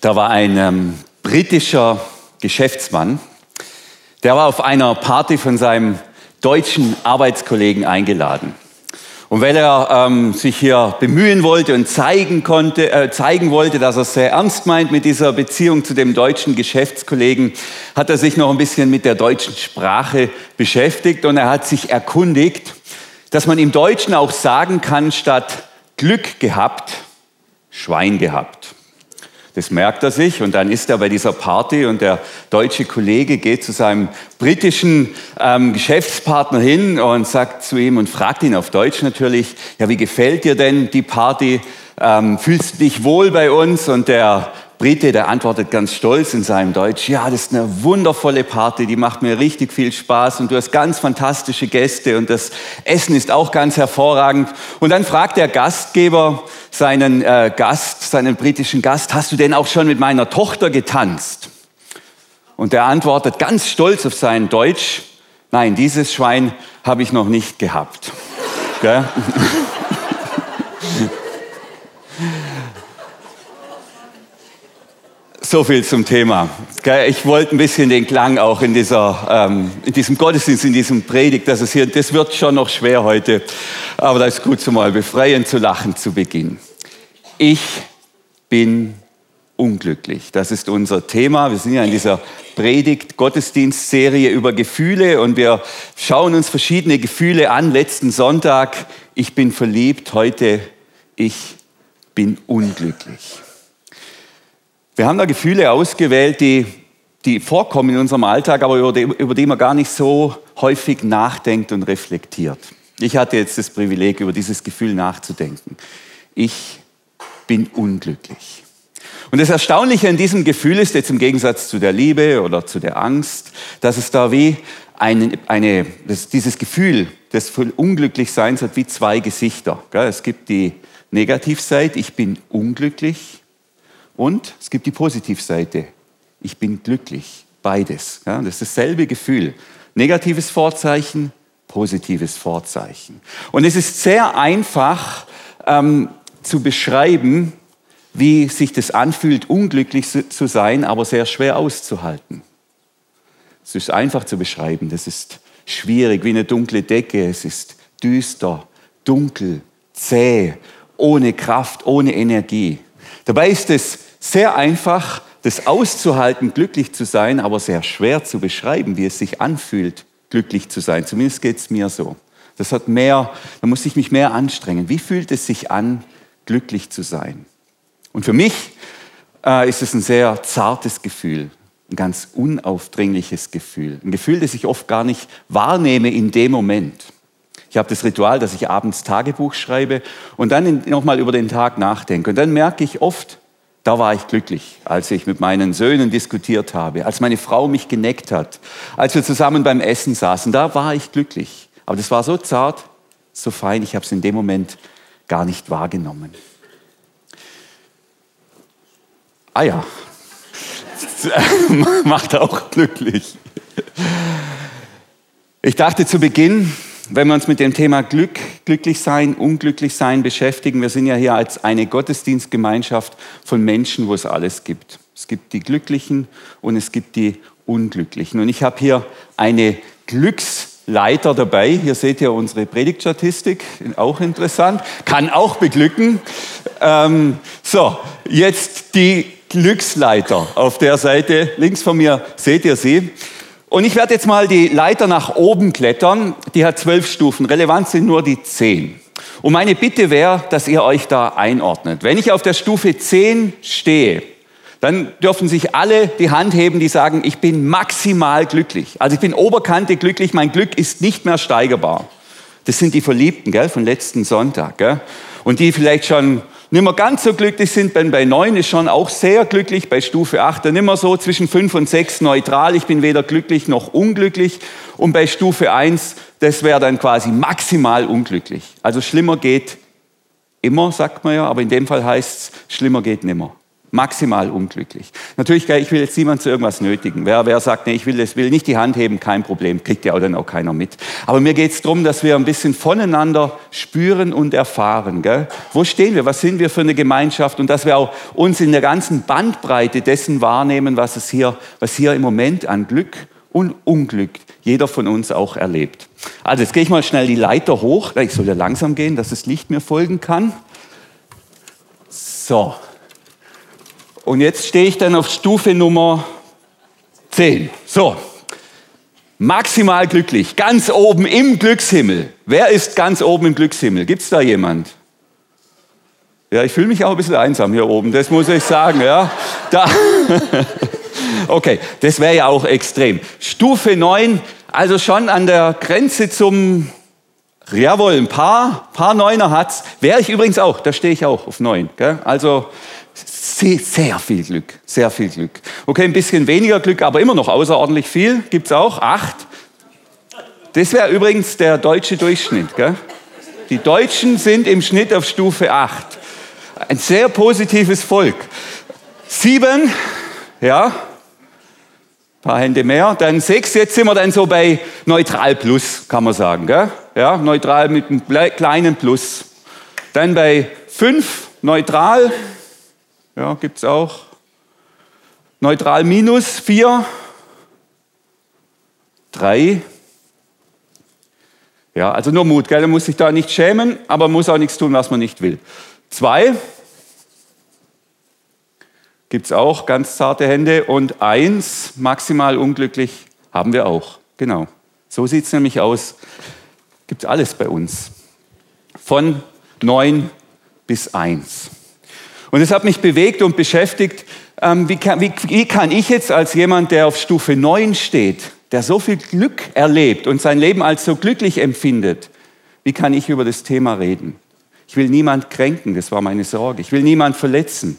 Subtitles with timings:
[0.00, 0.94] Da war ein ähm,
[1.24, 2.00] britischer
[2.40, 3.18] Geschäftsmann,
[4.22, 5.98] der war auf einer Party von seinem
[6.40, 8.54] deutschen Arbeitskollegen eingeladen.
[9.28, 13.96] Und weil er ähm, sich hier bemühen wollte und zeigen, konnte, äh, zeigen wollte, dass
[13.96, 17.52] er es sehr ernst meint mit dieser Beziehung zu dem deutschen Geschäftskollegen,
[17.96, 21.90] hat er sich noch ein bisschen mit der deutschen Sprache beschäftigt und er hat sich
[21.90, 22.74] erkundigt,
[23.30, 25.64] dass man im Deutschen auch sagen kann, statt
[25.96, 26.92] Glück gehabt,
[27.70, 28.76] Schwein gehabt.
[29.58, 33.38] Das merkt er sich und dann ist er bei dieser Party und der deutsche Kollege
[33.38, 34.06] geht zu seinem
[34.38, 39.88] britischen ähm, Geschäftspartner hin und sagt zu ihm und fragt ihn auf Deutsch natürlich, ja,
[39.88, 41.60] wie gefällt dir denn die Party?
[42.00, 43.88] Ähm, fühlst du dich wohl bei uns?
[43.88, 48.44] Und der Brite, der antwortet ganz stolz in seinem Deutsch, ja, das ist eine wundervolle
[48.44, 52.52] Party, die macht mir richtig viel Spaß und du hast ganz fantastische Gäste und das
[52.84, 54.48] Essen ist auch ganz hervorragend.
[54.78, 59.66] Und dann fragt der Gastgeber seinen äh, Gast, seinen britischen Gast, hast du denn auch
[59.66, 61.50] schon mit meiner Tochter getanzt?
[62.56, 65.02] Und der antwortet ganz stolz auf sein Deutsch,
[65.50, 66.52] nein, dieses Schwein
[66.84, 68.12] habe ich noch nicht gehabt.
[75.50, 76.50] So viel zum Thema.
[77.06, 81.04] Ich wollte ein bisschen den Klang auch in, dieser, ähm, in diesem Gottesdienst, in diesem
[81.04, 83.40] Predigt, dass es hier, das wird schon noch schwer heute,
[83.96, 86.58] aber das ist gut, so mal befreiend zu lachen zu Beginn.
[87.38, 87.62] Ich
[88.50, 88.92] bin
[89.56, 90.32] unglücklich.
[90.32, 91.50] Das ist unser Thema.
[91.50, 92.20] Wir sind ja in dieser
[92.54, 95.62] Predigt Gottesdienstserie über Gefühle und wir
[95.96, 97.72] schauen uns verschiedene Gefühle an.
[97.72, 98.76] Letzten Sonntag,
[99.14, 100.60] ich bin verliebt, heute,
[101.16, 101.56] ich
[102.14, 103.40] bin unglücklich.
[104.98, 106.66] Wir haben da Gefühle ausgewählt, die,
[107.24, 111.04] die vorkommen in unserem Alltag, aber über die, über die man gar nicht so häufig
[111.04, 112.58] nachdenkt und reflektiert.
[112.98, 115.76] Ich hatte jetzt das Privileg, über dieses Gefühl nachzudenken.
[116.34, 116.80] Ich
[117.46, 118.64] bin unglücklich.
[119.30, 122.80] Und das Erstaunliche an diesem Gefühl ist jetzt im Gegensatz zu der Liebe oder zu
[122.80, 124.56] der Angst, dass es da wie
[124.98, 129.80] eine, eine das, dieses Gefühl des Unglücklichseins hat wie zwei Gesichter.
[129.92, 130.72] Es gibt die
[131.12, 133.37] Negativseite, ich bin unglücklich
[134.18, 135.86] und es gibt die Positivseite.
[136.40, 137.46] Ich bin glücklich.
[137.62, 138.20] Beides.
[138.26, 139.54] Ja, das ist dasselbe Gefühl.
[139.94, 141.32] Negatives Vorzeichen,
[141.68, 143.20] positives Vorzeichen.
[143.52, 145.26] Und es ist sehr einfach
[145.66, 146.08] ähm,
[146.42, 147.52] zu beschreiben,
[148.12, 152.42] wie sich das anfühlt, unglücklich zu sein, aber sehr schwer auszuhalten.
[153.64, 154.88] Es ist einfach zu beschreiben.
[154.88, 157.28] Das ist schwierig, wie eine dunkle Decke.
[157.28, 158.66] Es ist düster,
[159.04, 159.60] dunkel,
[159.92, 160.54] zäh,
[160.96, 162.78] ohne Kraft, ohne Energie.
[163.24, 168.96] Dabei ist es sehr einfach, das auszuhalten, glücklich zu sein, aber sehr schwer zu beschreiben,
[168.96, 171.06] wie es sich anfühlt, glücklich zu sein.
[171.06, 172.16] Zumindest geht es mir so.
[172.56, 174.88] Das hat mehr, da muss ich mich mehr anstrengen.
[174.88, 176.04] Wie fühlt es sich an,
[176.44, 177.46] glücklich zu sein?
[178.12, 178.72] Und für mich
[179.46, 181.50] äh, ist es ein sehr zartes Gefühl,
[181.90, 184.00] ein ganz unaufdringliches Gefühl.
[184.04, 187.12] Ein Gefühl, das ich oft gar nicht wahrnehme in dem Moment.
[187.70, 190.02] Ich habe das Ritual, dass ich abends Tagebuch schreibe
[190.36, 192.30] und dann nochmal über den Tag nachdenke.
[192.30, 193.37] Und dann merke ich oft,
[193.88, 197.88] da war ich glücklich, als ich mit meinen Söhnen diskutiert habe, als meine Frau mich
[197.88, 198.60] geneckt hat,
[198.98, 200.52] als wir zusammen beim Essen saßen.
[200.52, 201.70] Da war ich glücklich.
[201.86, 202.84] Aber das war so zart,
[203.32, 204.76] so fein, ich habe es in dem Moment
[205.26, 206.34] gar nicht wahrgenommen.
[209.54, 209.82] Ah ja,
[212.04, 213.38] macht auch glücklich.
[215.62, 216.74] Ich dachte zu Beginn,
[217.10, 221.14] wenn wir uns mit dem Thema Glück, glücklich sein, unglücklich sein beschäftigen, wir sind ja
[221.14, 224.98] hier als eine Gottesdienstgemeinschaft von Menschen, wo es alles gibt.
[225.14, 226.28] Es gibt die Glücklichen
[226.60, 227.36] und es gibt die
[227.66, 228.40] Unglücklichen.
[228.40, 229.76] Und ich habe hier eine
[230.06, 231.70] Glücksleiter dabei.
[231.70, 233.64] Hier seht ihr unsere Predigtstatistik,
[233.96, 236.20] auch interessant, kann auch beglücken.
[236.80, 237.98] Ähm, so,
[238.28, 240.46] jetzt die Glücksleiter.
[240.54, 243.10] Auf der Seite links von mir seht ihr sie.
[243.68, 246.34] Und ich werde jetzt mal die Leiter nach oben klettern.
[246.54, 247.46] Die hat zwölf Stufen.
[247.46, 248.98] Relevant sind nur die zehn.
[249.42, 252.02] Und meine Bitte wäre, dass ihr euch da einordnet.
[252.02, 254.22] Wenn ich auf der Stufe 10 stehe,
[254.80, 258.96] dann dürfen sich alle die Hand heben, die sagen, ich bin maximal glücklich.
[259.00, 262.08] Also ich bin Oberkante glücklich, mein Glück ist nicht mehr steigerbar.
[262.64, 264.78] Das sind die Verliebten gell, von letzten Sonntag.
[264.78, 265.00] Gell?
[265.42, 268.88] Und die vielleicht schon nicht mehr ganz so glücklich sind, denn bei neun ist schon
[268.88, 272.84] auch sehr glücklich, bei Stufe acht dann immer so zwischen fünf und sechs neutral, ich
[272.84, 274.60] bin weder glücklich noch unglücklich
[274.96, 278.62] und bei Stufe eins das wäre dann quasi maximal unglücklich.
[278.82, 279.78] Also schlimmer geht
[280.62, 283.54] immer, sagt man ja, aber in dem Fall heißt es, schlimmer geht nimmer.
[283.90, 285.10] Maximal unglücklich.
[285.36, 287.24] Natürlich, ich will jetzt niemand zu irgendwas nötigen.
[287.24, 290.04] Wer, wer sagt, nee, ich will das, will nicht die Hand heben, kein Problem, kriegt
[290.04, 290.96] ja auch dann auch keiner mit.
[291.26, 295.22] Aber mir geht es darum, dass wir ein bisschen voneinander spüren und erfahren.
[295.22, 295.48] Gell?
[295.72, 296.24] Wo stehen wir?
[296.24, 297.60] Was sind wir für eine Gemeinschaft?
[297.60, 301.94] Und dass wir auch uns in der ganzen Bandbreite dessen wahrnehmen, was es hier, was
[301.94, 303.16] hier im Moment an Glück
[303.52, 304.30] und Unglück
[304.62, 306.08] jeder von uns auch erlebt.
[306.44, 308.14] Also jetzt gehe ich mal schnell die Leiter hoch.
[308.16, 310.52] Ich soll ja langsam gehen, dass das Licht mir folgen kann.
[312.10, 312.74] So,
[314.28, 316.24] und jetzt stehe ich dann auf Stufe Nummer
[317.30, 317.70] 10.
[317.86, 318.16] So,
[319.38, 322.32] maximal glücklich, ganz oben im Glückshimmel.
[322.46, 324.04] Wer ist ganz oben im Glückshimmel?
[324.04, 324.90] Gibt es da jemand?
[326.50, 329.00] Ja, ich fühle mich auch ein bisschen einsam hier oben, das muss ich sagen.
[329.00, 329.30] Ja.
[329.70, 329.86] Da.
[331.48, 333.20] Okay, das wäre ja auch extrem.
[333.40, 334.40] Stufe 9,
[334.70, 336.90] also schon an der Grenze zum,
[337.72, 339.82] jawohl, ein paar, paar Neuner hat's.
[340.00, 341.88] Wäre ich übrigens auch, da stehe ich auch auf 9.
[341.96, 342.18] Gell?
[342.24, 342.66] Also
[343.26, 345.50] sehr, sehr viel Glück, sehr viel Glück.
[345.86, 348.42] Okay, ein bisschen weniger Glück, aber immer noch außerordentlich viel.
[348.50, 349.36] Gibt es auch, acht.
[350.72, 352.76] Das wäre übrigens der deutsche Durchschnitt.
[352.76, 352.94] Gell?
[353.70, 356.18] Die Deutschen sind im Schnitt auf Stufe 8.
[356.88, 358.36] Ein sehr positives Volk.
[359.26, 359.92] Sieben,
[360.60, 360.92] ja, ein
[362.42, 363.16] paar Hände mehr.
[363.18, 366.66] Dann sechs, jetzt sind wir dann so bei neutral plus, kann man sagen.
[366.66, 366.90] Gell?
[367.14, 368.22] Ja, neutral mit einem
[368.56, 369.44] kleinen Plus.
[370.12, 372.32] Dann bei fünf, neutral,
[373.38, 374.20] ja, gibt es auch.
[375.60, 377.04] Neutral minus 4,
[379.32, 379.80] 3.
[381.94, 382.80] Ja, also nur Mut, gell?
[382.80, 385.40] Man muss sich da nicht schämen, aber man muss auch nichts tun, was man nicht
[385.40, 385.58] will.
[386.10, 386.54] 2.
[389.28, 390.84] Gibt es auch ganz zarte Hände.
[390.84, 394.18] Und 1, maximal unglücklich, haben wir auch.
[394.36, 394.66] Genau.
[395.08, 396.16] So sieht es nämlich aus.
[397.06, 398.10] Gibt alles bei uns.
[398.96, 399.42] Von
[399.82, 400.30] 9
[400.86, 401.70] bis 1.
[402.50, 404.24] Und es hat mich bewegt und beschäftigt,
[404.60, 408.50] ähm, wie, kann, wie, wie kann ich jetzt als jemand, der auf Stufe 9 steht,
[408.72, 412.30] der so viel Glück erlebt und sein Leben als so glücklich empfindet,
[412.84, 414.36] wie kann ich über das Thema reden?
[414.86, 416.80] Ich will niemand kränken, das war meine Sorge.
[416.80, 417.98] Ich will niemand verletzen.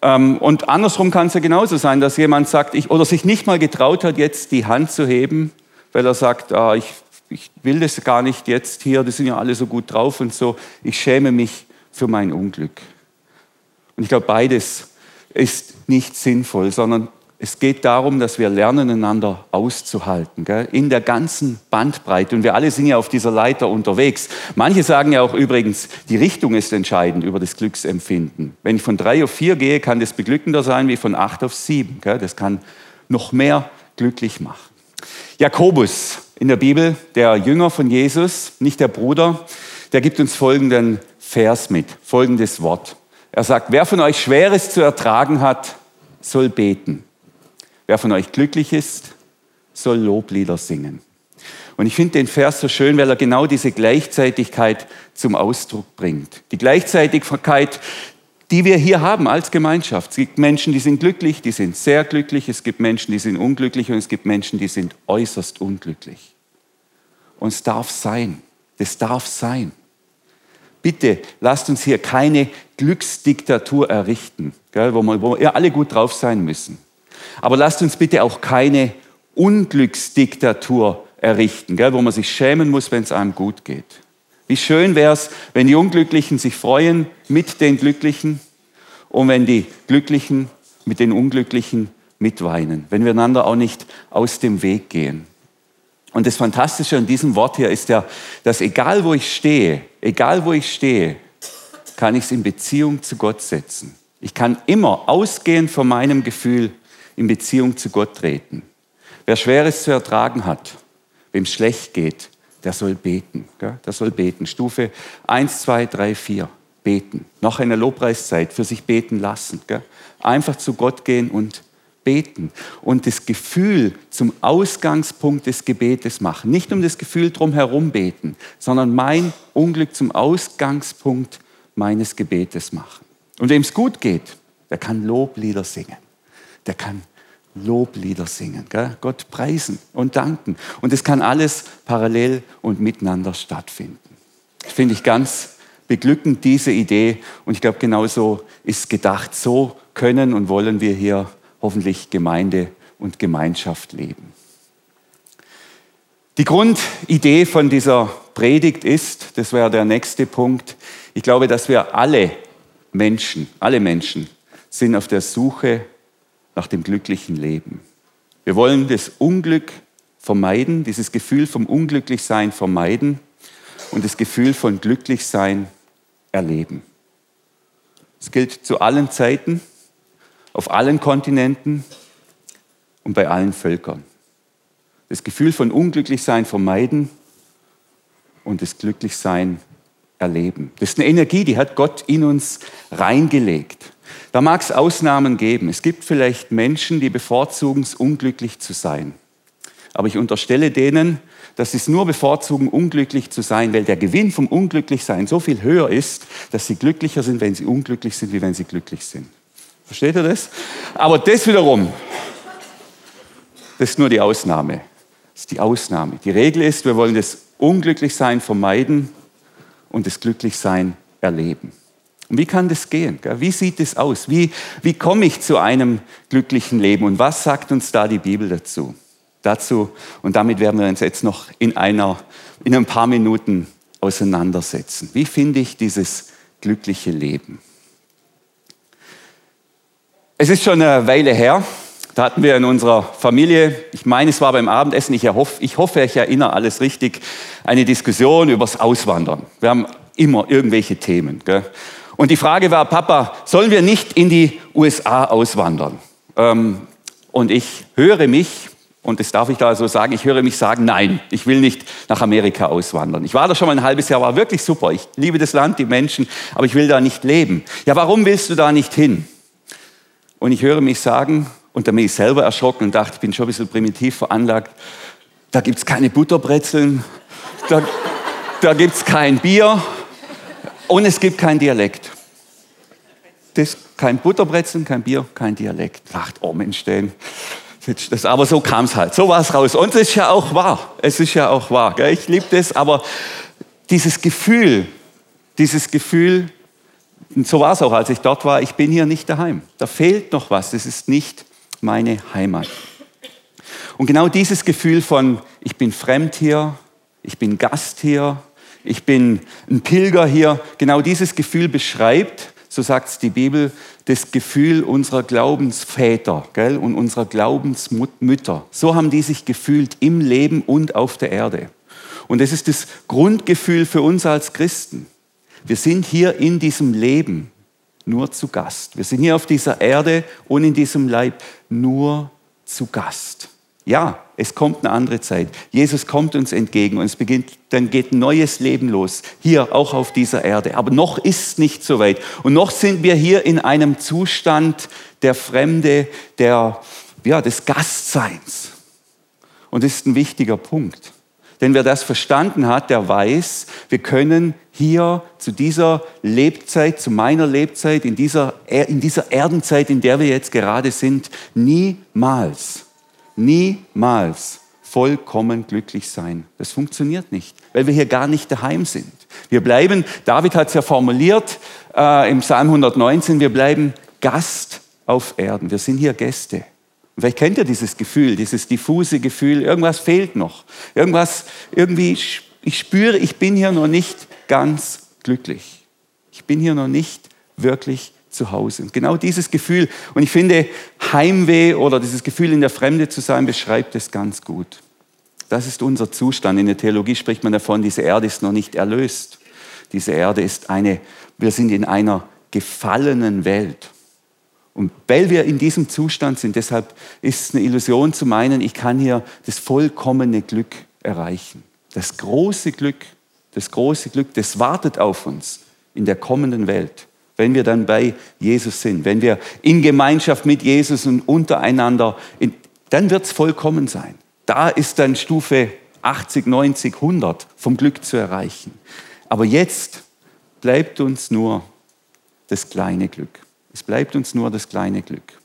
[0.00, 3.46] Ähm, und andersrum kann es ja genauso sein, dass jemand sagt, ich, oder sich nicht
[3.46, 5.52] mal getraut hat, jetzt die Hand zu heben,
[5.92, 6.94] weil er sagt, ah, ich,
[7.28, 10.32] ich will das gar nicht jetzt hier, die sind ja alle so gut drauf und
[10.32, 12.80] so, ich schäme mich für mein Unglück.
[13.98, 14.90] Und ich glaube, beides
[15.34, 17.08] ist nicht sinnvoll, sondern
[17.40, 20.68] es geht darum, dass wir lernen, einander auszuhalten, gell?
[20.70, 22.36] in der ganzen Bandbreite.
[22.36, 24.28] Und wir alle sind ja auf dieser Leiter unterwegs.
[24.54, 28.56] Manche sagen ja auch übrigens, die Richtung ist entscheidend über das Glücksempfinden.
[28.62, 31.52] Wenn ich von drei auf vier gehe, kann das beglückender sein wie von acht auf
[31.52, 31.98] sieben.
[32.00, 32.18] Gell?
[32.18, 32.60] Das kann
[33.08, 34.70] noch mehr glücklich machen.
[35.40, 39.44] Jakobus in der Bibel, der Jünger von Jesus, nicht der Bruder,
[39.90, 42.94] der gibt uns folgenden Vers mit, folgendes Wort.
[43.32, 45.76] Er sagt, wer von euch Schweres zu ertragen hat,
[46.20, 47.04] soll beten.
[47.86, 49.14] Wer von euch glücklich ist,
[49.72, 51.00] soll Loblieder singen.
[51.76, 56.42] Und ich finde den Vers so schön, weil er genau diese Gleichzeitigkeit zum Ausdruck bringt.
[56.50, 57.78] Die Gleichzeitigkeit,
[58.50, 60.10] die wir hier haben als Gemeinschaft.
[60.10, 62.48] Es gibt Menschen, die sind glücklich, die sind sehr glücklich.
[62.48, 66.34] Es gibt Menschen, die sind unglücklich und es gibt Menschen, die sind äußerst unglücklich.
[67.38, 68.42] Und es darf sein.
[68.78, 69.70] Das darf sein.
[70.82, 72.48] Bitte lasst uns hier keine
[72.78, 76.78] Glücksdiktatur errichten, gell, wo, wir, wo wir alle gut drauf sein müssen.
[77.42, 78.92] Aber lasst uns bitte auch keine
[79.34, 84.00] Unglücksdiktatur errichten, gell, wo man sich schämen muss, wenn es einem gut geht.
[84.46, 88.40] Wie schön wäre es, wenn die Unglücklichen sich freuen mit den Glücklichen
[89.10, 90.48] und wenn die Glücklichen
[90.86, 95.26] mit den Unglücklichen mitweinen, wenn wir einander auch nicht aus dem Weg gehen.
[96.12, 98.04] Und das Fantastische an diesem Wort hier ist ja,
[98.42, 101.16] dass egal wo ich stehe, egal wo ich stehe,
[101.98, 103.92] kann ich es in Beziehung zu Gott setzen.
[104.20, 106.70] Ich kann immer ausgehend von meinem Gefühl
[107.16, 108.62] in Beziehung zu Gott treten.
[109.26, 110.76] Wer Schweres zu ertragen hat,
[111.32, 112.30] wem schlecht geht,
[112.62, 113.48] der soll beten.
[113.58, 113.80] Gell?
[113.84, 114.46] Der soll beten.
[114.46, 114.92] Stufe
[115.26, 116.48] 1, 2, 3, 4.
[116.84, 117.24] Beten.
[117.40, 119.60] Noch eine Lobpreiszeit für sich beten lassen.
[119.66, 119.82] Gell?
[120.20, 121.64] Einfach zu Gott gehen und
[122.04, 126.52] beten und das Gefühl zum Ausgangspunkt des Gebetes machen.
[126.52, 131.40] Nicht um das Gefühl drumherum beten, sondern mein Unglück zum Ausgangspunkt
[131.78, 133.04] meines Gebetes machen.
[133.38, 134.36] Und wem es gut geht,
[134.68, 135.96] der kann Loblieder singen.
[136.66, 137.02] Der kann
[137.54, 138.96] Loblieder singen, gell?
[139.00, 140.56] Gott preisen und danken.
[140.80, 143.98] Und es kann alles parallel und miteinander stattfinden.
[144.62, 145.54] Finde ich ganz
[145.86, 147.18] beglückend, diese Idee.
[147.44, 151.30] Und ich glaube, genauso ist gedacht, so können und wollen wir hier
[151.62, 152.68] hoffentlich Gemeinde
[152.98, 154.32] und Gemeinschaft leben.
[156.36, 160.76] Die Grundidee von dieser Predigt ist, das wäre der nächste Punkt,
[161.18, 162.30] ich glaube, dass wir alle
[162.92, 164.28] Menschen, alle Menschen
[164.70, 165.84] sind auf der Suche
[166.54, 167.80] nach dem glücklichen Leben.
[168.44, 169.72] Wir wollen das Unglück
[170.20, 173.18] vermeiden, dieses Gefühl vom Unglücklichsein vermeiden
[173.90, 175.66] und das Gefühl von Glücklichsein
[176.30, 176.82] erleben.
[178.20, 179.60] Es gilt zu allen Zeiten,
[180.52, 181.84] auf allen Kontinenten
[183.02, 184.04] und bei allen Völkern.
[185.08, 187.10] Das Gefühl von Unglücklichsein vermeiden
[188.44, 189.60] und das Glücklichsein
[190.18, 190.72] erleben.
[190.78, 192.60] Das ist eine Energie, die hat Gott in uns
[192.90, 193.92] reingelegt.
[194.32, 195.68] Da mag es Ausnahmen geben.
[195.68, 199.14] Es gibt vielleicht Menschen, die bevorzugen es, unglücklich zu sein.
[199.94, 201.18] Aber ich unterstelle denen,
[201.56, 205.62] dass sie es nur bevorzugen, unglücklich zu sein, weil der Gewinn vom Unglücklichsein so viel
[205.62, 209.26] höher ist, dass sie glücklicher sind, wenn sie unglücklich sind, wie wenn sie glücklich sind.
[209.84, 210.50] Versteht ihr das?
[210.94, 211.88] Aber das wiederum,
[213.78, 214.82] das ist nur die Ausnahme.
[215.34, 216.18] Das ist die Ausnahme.
[216.22, 219.08] Die Regel ist, wir wollen das Unglücklichsein vermeiden
[219.90, 221.72] und das Glücklichsein erleben.
[222.28, 223.18] Und wie kann das gehen?
[223.38, 224.28] Wie sieht es aus?
[224.28, 224.50] Wie,
[224.82, 227.04] wie komme ich zu einem glücklichen Leben?
[227.04, 228.94] Und was sagt uns da die Bibel dazu?
[229.40, 229.90] Dazu,
[230.20, 232.18] und damit werden wir uns jetzt noch in, einer,
[232.64, 233.66] in ein paar Minuten
[234.00, 235.10] auseinandersetzen.
[235.14, 236.30] Wie finde ich dieses
[236.60, 237.60] glückliche Leben?
[240.36, 241.64] Es ist schon eine Weile her,
[242.18, 245.78] da hatten wir in unserer Familie, ich meine, es war beim Abendessen, ich, hoffe, ich
[245.78, 247.20] hoffe, ich erinnere alles richtig,
[247.62, 249.42] eine Diskussion übers Auswandern.
[249.60, 251.40] Wir haben immer irgendwelche Themen.
[251.44, 251.64] Gell?
[252.16, 256.00] Und die Frage war, Papa, sollen wir nicht in die USA auswandern?
[256.36, 256.80] Ähm,
[257.30, 258.68] und ich höre mich,
[259.02, 261.84] und das darf ich da so sagen, ich höre mich sagen, nein, ich will nicht
[262.08, 263.24] nach Amerika auswandern.
[263.24, 264.90] Ich war da schon mal ein halbes Jahr, war wirklich super.
[264.90, 267.62] Ich liebe das Land, die Menschen, aber ich will da nicht leben.
[267.86, 269.28] Ja, warum willst du da nicht hin?
[270.40, 273.32] Und ich höre mich sagen, und da bin ich selber erschrocken und dachte, ich bin
[273.32, 274.70] schon ein bisschen primitiv veranlagt,
[275.50, 277.04] da gibt es keine Butterbrezeln,
[277.68, 277.82] da,
[278.60, 279.82] da gibt es kein Bier,
[280.88, 282.10] und es gibt keinen Dialekt.
[283.54, 286.02] Das, kein Butterbrezeln, kein Bier, kein Dialekt.
[286.12, 287.12] Dacht, oh Mensch, denn.
[288.10, 289.14] Das, aber so kam es halt.
[289.14, 289.74] So war es raus.
[289.74, 290.94] Und es ist ja auch wahr.
[291.00, 291.94] Es ist ja auch wahr.
[291.94, 292.12] Gell?
[292.12, 293.02] Ich liebe das, aber
[293.88, 294.86] dieses Gefühl,
[295.56, 296.50] dieses Gefühl,
[297.34, 299.62] und so war es auch, als ich dort war, ich bin hier nicht daheim.
[299.78, 300.72] Da fehlt noch was.
[300.72, 301.44] Das ist nicht
[301.82, 302.68] meine Heimat.
[303.96, 306.78] Und genau dieses Gefühl von, ich bin fremd hier,
[307.22, 308.42] ich bin Gast hier,
[308.84, 313.72] ich bin ein Pilger hier, genau dieses Gefühl beschreibt, so sagt es die Bibel,
[314.04, 318.66] das Gefühl unserer Glaubensväter gell, und unserer Glaubensmütter.
[318.70, 321.70] So haben die sich gefühlt im Leben und auf der Erde.
[322.28, 325.06] Und das ist das Grundgefühl für uns als Christen.
[325.64, 327.50] Wir sind hier in diesem Leben
[328.08, 328.96] nur zu Gast.
[328.96, 332.30] Wir sind hier auf dieser Erde und in diesem Leib nur
[332.64, 333.48] zu Gast.
[333.84, 335.48] Ja, es kommt eine andere Zeit.
[335.70, 339.94] Jesus kommt uns entgegen und es beginnt, dann geht ein neues Leben los, hier auch
[339.94, 340.76] auf dieser Erde.
[340.76, 342.20] Aber noch ist es nicht so weit.
[342.42, 344.90] Und noch sind wir hier in einem Zustand
[345.22, 346.80] der Fremde, der,
[347.24, 348.72] ja, des Gastseins.
[349.70, 351.12] Und das ist ein wichtiger Punkt.
[351.60, 357.46] Denn wer das verstanden hat, der weiß, wir können hier zu dieser Lebzeit, zu meiner
[357.46, 362.86] Lebzeit, in dieser, in dieser Erdenzeit, in der wir jetzt gerade sind, niemals
[363.38, 366.44] niemals vollkommen glücklich sein.
[366.58, 369.12] Das funktioniert nicht, weil wir hier gar nicht daheim sind.
[369.48, 371.58] Wir bleiben, David hat es ja formuliert
[371.96, 375.70] äh, im Psalm 119, wir bleiben Gast auf Erden.
[375.70, 376.64] Wir sind hier Gäste.
[377.18, 380.64] Vielleicht kennt ihr dieses Gefühl, dieses diffuse Gefühl, irgendwas fehlt noch.
[380.94, 385.84] Irgendwas, irgendwie, ich spüre, ich bin hier noch nicht ganz glücklich.
[386.30, 388.84] Ich bin hier noch nicht wirklich zu Hause.
[388.84, 390.66] Und genau dieses Gefühl, und ich finde,
[391.12, 394.78] Heimweh oder dieses Gefühl, in der Fremde zu sein, beschreibt es ganz gut.
[395.48, 396.60] Das ist unser Zustand.
[396.60, 399.38] In der Theologie spricht man davon, diese Erde ist noch nicht erlöst.
[399.92, 401.00] Diese Erde ist eine,
[401.38, 403.90] wir sind in einer gefallenen Welt.
[404.78, 408.74] Und weil wir in diesem Zustand sind, deshalb ist es eine Illusion zu meinen, ich
[408.74, 411.64] kann hier das vollkommene Glück erreichen.
[411.94, 413.04] Das große Glück,
[413.54, 415.60] das große Glück, das wartet auf uns
[415.94, 417.08] in der kommenden Welt
[417.38, 422.16] wenn wir dann bei Jesus sind, wenn wir in Gemeinschaft mit Jesus und untereinander,
[422.90, 424.16] dann wird es vollkommen sein.
[424.44, 425.70] Da ist dann Stufe
[426.02, 428.74] 80, 90, 100 vom Glück zu erreichen.
[429.28, 430.02] Aber jetzt
[430.60, 431.62] bleibt uns nur
[432.48, 433.38] das kleine Glück.
[433.78, 435.38] Es bleibt uns nur das kleine Glück.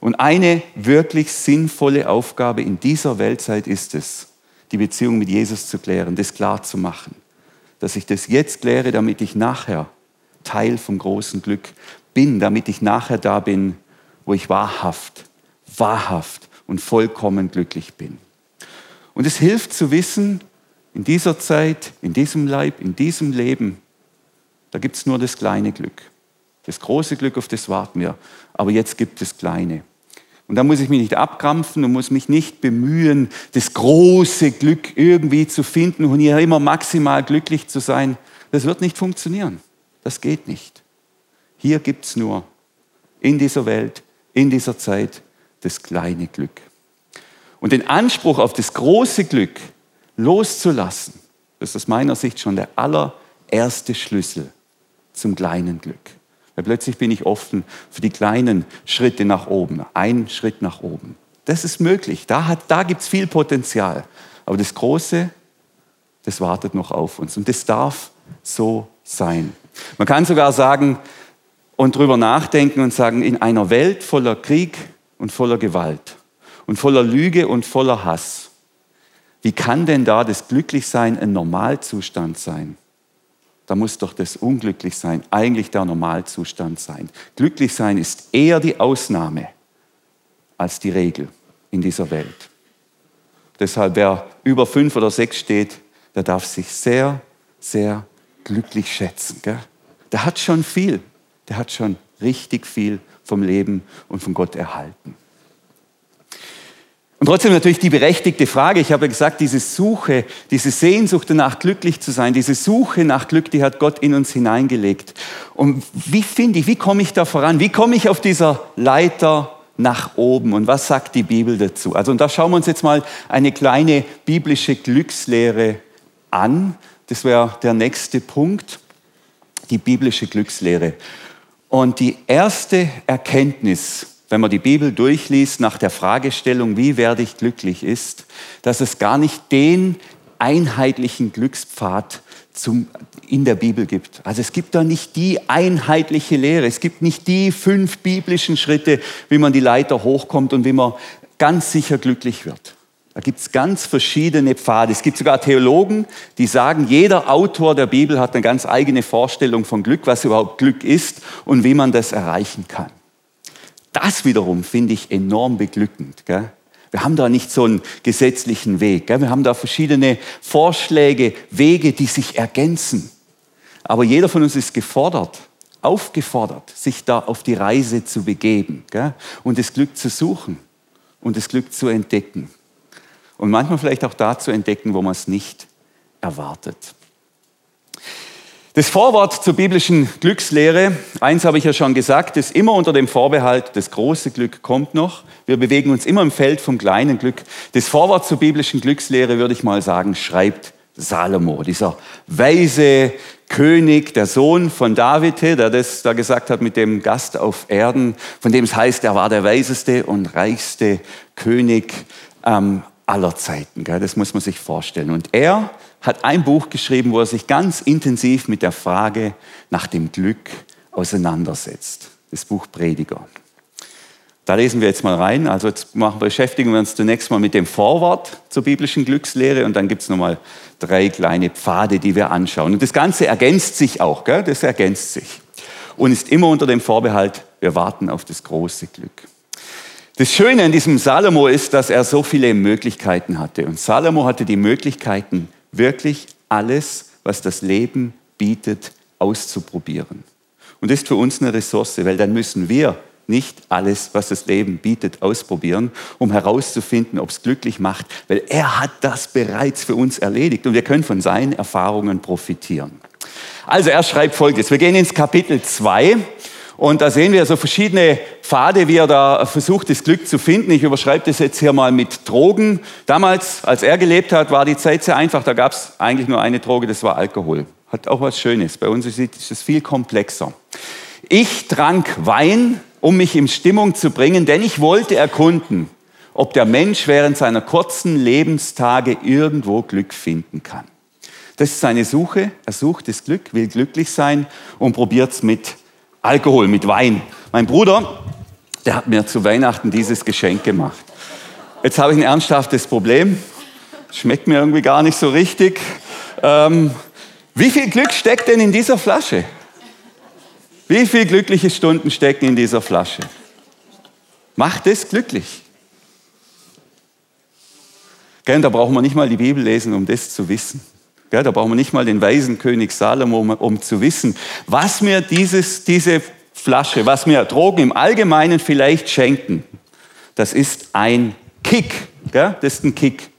[0.00, 4.30] Und eine wirklich sinnvolle Aufgabe in dieser Weltzeit ist es,
[4.72, 7.14] die Beziehung mit Jesus zu klären, das klar zu machen.
[7.78, 9.88] Dass ich das jetzt kläre, damit ich nachher
[10.42, 11.68] Teil vom großen Glück
[12.14, 13.76] bin, damit ich nachher da bin,
[14.24, 15.26] wo ich wahrhaft,
[15.76, 18.18] wahrhaft und vollkommen glücklich bin.
[19.14, 20.40] Und es hilft zu wissen,
[20.94, 23.80] in dieser Zeit, in diesem Leib, in diesem Leben,
[24.72, 26.02] da gibt es nur das kleine Glück.
[26.66, 28.16] Das große Glück, auf das warten wir.
[28.52, 29.82] Aber jetzt gibt es kleine.
[30.48, 34.96] Und da muss ich mich nicht abkrampfen und muss mich nicht bemühen, das große Glück
[34.96, 38.16] irgendwie zu finden und hier immer maximal glücklich zu sein.
[38.52, 39.60] Das wird nicht funktionieren.
[40.04, 40.82] Das geht nicht.
[41.56, 42.44] Hier gibt es nur
[43.20, 44.02] in dieser Welt,
[44.34, 45.22] in dieser Zeit
[45.60, 46.60] das kleine Glück.
[47.58, 49.58] Und den Anspruch auf das große Glück
[50.16, 51.14] loszulassen,
[51.58, 54.52] das ist aus meiner Sicht schon der allererste Schlüssel
[55.12, 56.15] zum kleinen Glück.
[56.56, 61.14] Weil plötzlich bin ich offen für die kleinen Schritte nach oben, einen Schritt nach oben.
[61.44, 64.04] Das ist möglich, da, da gibt es viel Potenzial.
[64.46, 65.30] Aber das Große,
[66.24, 67.36] das wartet noch auf uns.
[67.36, 68.10] Und das darf
[68.42, 69.54] so sein.
[69.98, 70.98] Man kann sogar sagen
[71.76, 74.76] und darüber nachdenken und sagen, in einer Welt voller Krieg
[75.18, 76.16] und voller Gewalt
[76.66, 78.50] und voller Lüge und voller Hass,
[79.42, 82.76] wie kann denn da das Glücklichsein ein Normalzustand sein?
[83.66, 87.10] Da muss doch das Unglücklichsein eigentlich der Normalzustand sein.
[87.34, 89.48] Glücklichsein ist eher die Ausnahme
[90.56, 91.28] als die Regel
[91.70, 92.48] in dieser Welt.
[93.58, 95.80] Deshalb, wer über fünf oder sechs steht,
[96.14, 97.20] der darf sich sehr,
[97.58, 98.06] sehr
[98.44, 99.40] glücklich schätzen.
[99.42, 99.58] Gell?
[100.12, 101.00] Der hat schon viel,
[101.48, 105.16] der hat schon richtig viel vom Leben und von Gott erhalten.
[107.26, 111.58] Und trotzdem natürlich die berechtigte Frage, ich habe ja gesagt, diese Suche, diese Sehnsucht danach
[111.58, 115.12] glücklich zu sein, diese Suche nach Glück, die hat Gott in uns hineingelegt.
[115.54, 117.58] Und wie finde ich, wie komme ich da voran?
[117.58, 120.52] Wie komme ich auf dieser Leiter nach oben?
[120.52, 121.96] Und was sagt die Bibel dazu?
[121.96, 125.80] Also und da schauen wir uns jetzt mal eine kleine biblische Glückslehre
[126.30, 126.76] an.
[127.08, 128.78] Das wäre der nächste Punkt,
[129.70, 130.94] die biblische Glückslehre.
[131.70, 137.36] Und die erste Erkenntnis, wenn man die Bibel durchliest nach der Fragestellung, wie werde ich
[137.36, 138.26] glücklich, ist,
[138.62, 139.96] dass es gar nicht den
[140.38, 142.20] einheitlichen Glückspfad
[142.52, 142.88] zum,
[143.28, 144.20] in der Bibel gibt.
[144.24, 149.00] Also es gibt da nicht die einheitliche Lehre, es gibt nicht die fünf biblischen Schritte,
[149.28, 150.94] wie man die Leiter hochkommt und wie man
[151.38, 152.74] ganz sicher glücklich wird.
[153.14, 154.92] Da gibt es ganz verschiedene Pfade.
[154.92, 156.04] Es gibt sogar Theologen,
[156.36, 160.58] die sagen, jeder Autor der Bibel hat eine ganz eigene Vorstellung von Glück, was überhaupt
[160.58, 162.90] Glück ist und wie man das erreichen kann.
[164.02, 166.26] Das wiederum finde ich enorm beglückend.
[166.26, 166.52] Gell?
[166.90, 169.06] Wir haben da nicht so einen gesetzlichen Weg.
[169.06, 169.22] Gell?
[169.22, 173.10] Wir haben da verschiedene Vorschläge, Wege, die sich ergänzen.
[173.84, 175.38] Aber jeder von uns ist gefordert,
[175.80, 179.14] aufgefordert, sich da auf die Reise zu begeben gell?
[179.44, 180.58] und das Glück zu suchen
[181.22, 182.50] und das Glück zu entdecken.
[183.38, 185.68] Und manchmal vielleicht auch da zu entdecken, wo man es nicht
[186.20, 186.94] erwartet.
[188.76, 193.08] Das Vorwort zur biblischen Glückslehre, eins habe ich ja schon gesagt, ist immer unter dem
[193.08, 195.22] Vorbehalt, das große Glück kommt noch.
[195.46, 197.36] Wir bewegen uns immer im Feld vom kleinen Glück.
[197.72, 203.14] Das Vorwort zur biblischen Glückslehre, würde ich mal sagen, schreibt Salomo, dieser weise
[203.48, 208.14] König, der Sohn von David, der das da gesagt hat mit dem Gast auf Erden,
[208.40, 211.00] von dem es heißt, er war der weiseste und reichste
[211.34, 211.94] König
[212.44, 213.84] ähm, aller Zeiten.
[213.84, 214.00] Gell?
[214.00, 215.12] Das muss man sich vorstellen.
[215.12, 215.70] Und er
[216.06, 219.34] hat ein Buch geschrieben, wo er sich ganz intensiv mit der Frage
[219.70, 220.50] nach dem Glück
[220.92, 222.10] auseinandersetzt.
[222.30, 223.26] Das Buch Prediger.
[224.46, 225.48] Da lesen wir jetzt mal rein.
[225.48, 229.74] Also jetzt machen, beschäftigen wir uns zunächst mal mit dem Vorwort zur biblischen Glückslehre und
[229.74, 230.38] dann gibt es nochmal
[230.78, 232.74] drei kleine Pfade, die wir anschauen.
[232.74, 234.44] Und das Ganze ergänzt sich auch, gell?
[234.44, 235.40] das ergänzt sich.
[235.96, 239.22] Und ist immer unter dem Vorbehalt, wir warten auf das große Glück.
[240.16, 243.66] Das Schöne an diesem Salomo ist, dass er so viele Möglichkeiten hatte.
[243.66, 250.24] Und Salomo hatte die Möglichkeiten, wirklich alles, was das Leben bietet, auszuprobieren.
[250.80, 254.46] Und das ist für uns eine Ressource, weil dann müssen wir nicht alles, was das
[254.46, 259.96] Leben bietet, ausprobieren, um herauszufinden, ob es glücklich macht, weil er hat das bereits für
[259.96, 263.00] uns erledigt und wir können von seinen Erfahrungen profitieren.
[263.66, 266.18] Also er schreibt folgendes, wir gehen ins Kapitel 2
[266.76, 270.70] und da sehen wir so verschiedene Pfade, wie er da versucht, das Glück zu finden.
[270.70, 272.80] Ich überschreibe das jetzt hier mal mit Drogen.
[273.06, 275.42] Damals, als er gelebt hat, war die Zeit sehr einfach.
[275.42, 277.64] Da gab es eigentlich nur eine Droge, das war Alkohol.
[277.88, 278.76] Hat auch was Schönes.
[278.76, 280.52] Bei uns ist es viel komplexer.
[281.28, 285.88] Ich trank Wein, um mich in Stimmung zu bringen, denn ich wollte erkunden,
[286.34, 290.84] ob der Mensch während seiner kurzen Lebenstage irgendwo Glück finden kann.
[291.56, 292.50] Das ist seine Suche.
[292.66, 294.46] Er sucht das Glück, will glücklich sein
[294.78, 295.76] und probiert es mit
[296.26, 297.22] Alkohol, mit Wein.
[297.52, 298.20] Mein Bruder,
[298.84, 301.04] der hat mir zu Weihnachten dieses Geschenk gemacht.
[301.84, 303.38] Jetzt habe ich ein ernsthaftes Problem.
[304.10, 305.80] Schmeckt mir irgendwie gar nicht so richtig.
[306.42, 306.90] Ähm,
[307.54, 309.44] wie viel Glück steckt denn in dieser Flasche?
[310.88, 313.22] Wie viele glückliche Stunden stecken in dieser Flasche?
[314.56, 315.62] Macht es glücklich.
[318.44, 320.80] Gell, da brauchen wir nicht mal die Bibel lesen, um das zu wissen.
[321.32, 324.36] Ja, da brauchen wir nicht mal den weisen König Salomo, um, um zu wissen,
[324.66, 329.64] was mir dieses, diese Flasche, was mir Drogen im Allgemeinen vielleicht schenken,
[330.34, 331.92] das ist ein Kick.
[332.30, 332.56] Gell?
[332.60, 333.30] Das ist ein Kick.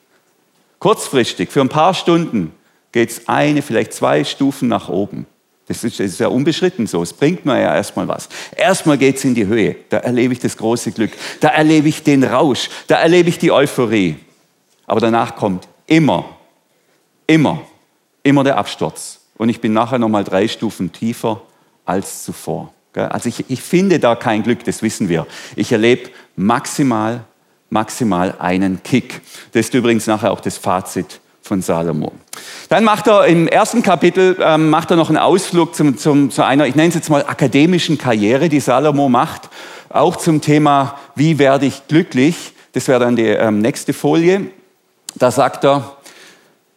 [0.79, 2.51] Kurzfristig, für ein paar Stunden
[2.91, 5.25] geht es eine, vielleicht zwei Stufen nach oben.
[5.67, 7.03] Das ist, das ist, ja unbeschritten so.
[7.03, 8.29] Es bringt mir ja erstmal was.
[8.55, 9.75] Erstmal geht es in die Höhe.
[9.89, 11.11] Da erlebe ich das große Glück.
[11.41, 12.69] Da erlebe ich den Rausch.
[12.87, 14.15] Da erlebe ich die Euphorie.
[14.85, 16.37] Aber danach kommt immer,
[17.25, 17.61] immer,
[18.27, 19.19] immer der Absturz.
[19.37, 21.41] Und ich bin nachher nochmal drei Stufen tiefer
[21.85, 22.73] als zuvor.
[22.93, 25.27] Also ich, ich finde da kein Glück, das wissen wir.
[25.55, 27.21] Ich erlebe maximal,
[27.69, 29.21] maximal einen Kick.
[29.51, 32.11] Das ist übrigens nachher auch das Fazit von Salomo.
[32.69, 36.43] Dann macht er im ersten Kapitel ähm, macht er noch einen Ausflug zum, zum, zu
[36.43, 39.49] einer, ich nenne es jetzt mal akademischen Karriere, die Salomo macht,
[39.89, 42.53] auch zum Thema, wie werde ich glücklich.
[42.73, 44.49] Das wäre dann die ähm, nächste Folie.
[45.15, 45.96] Da sagt er,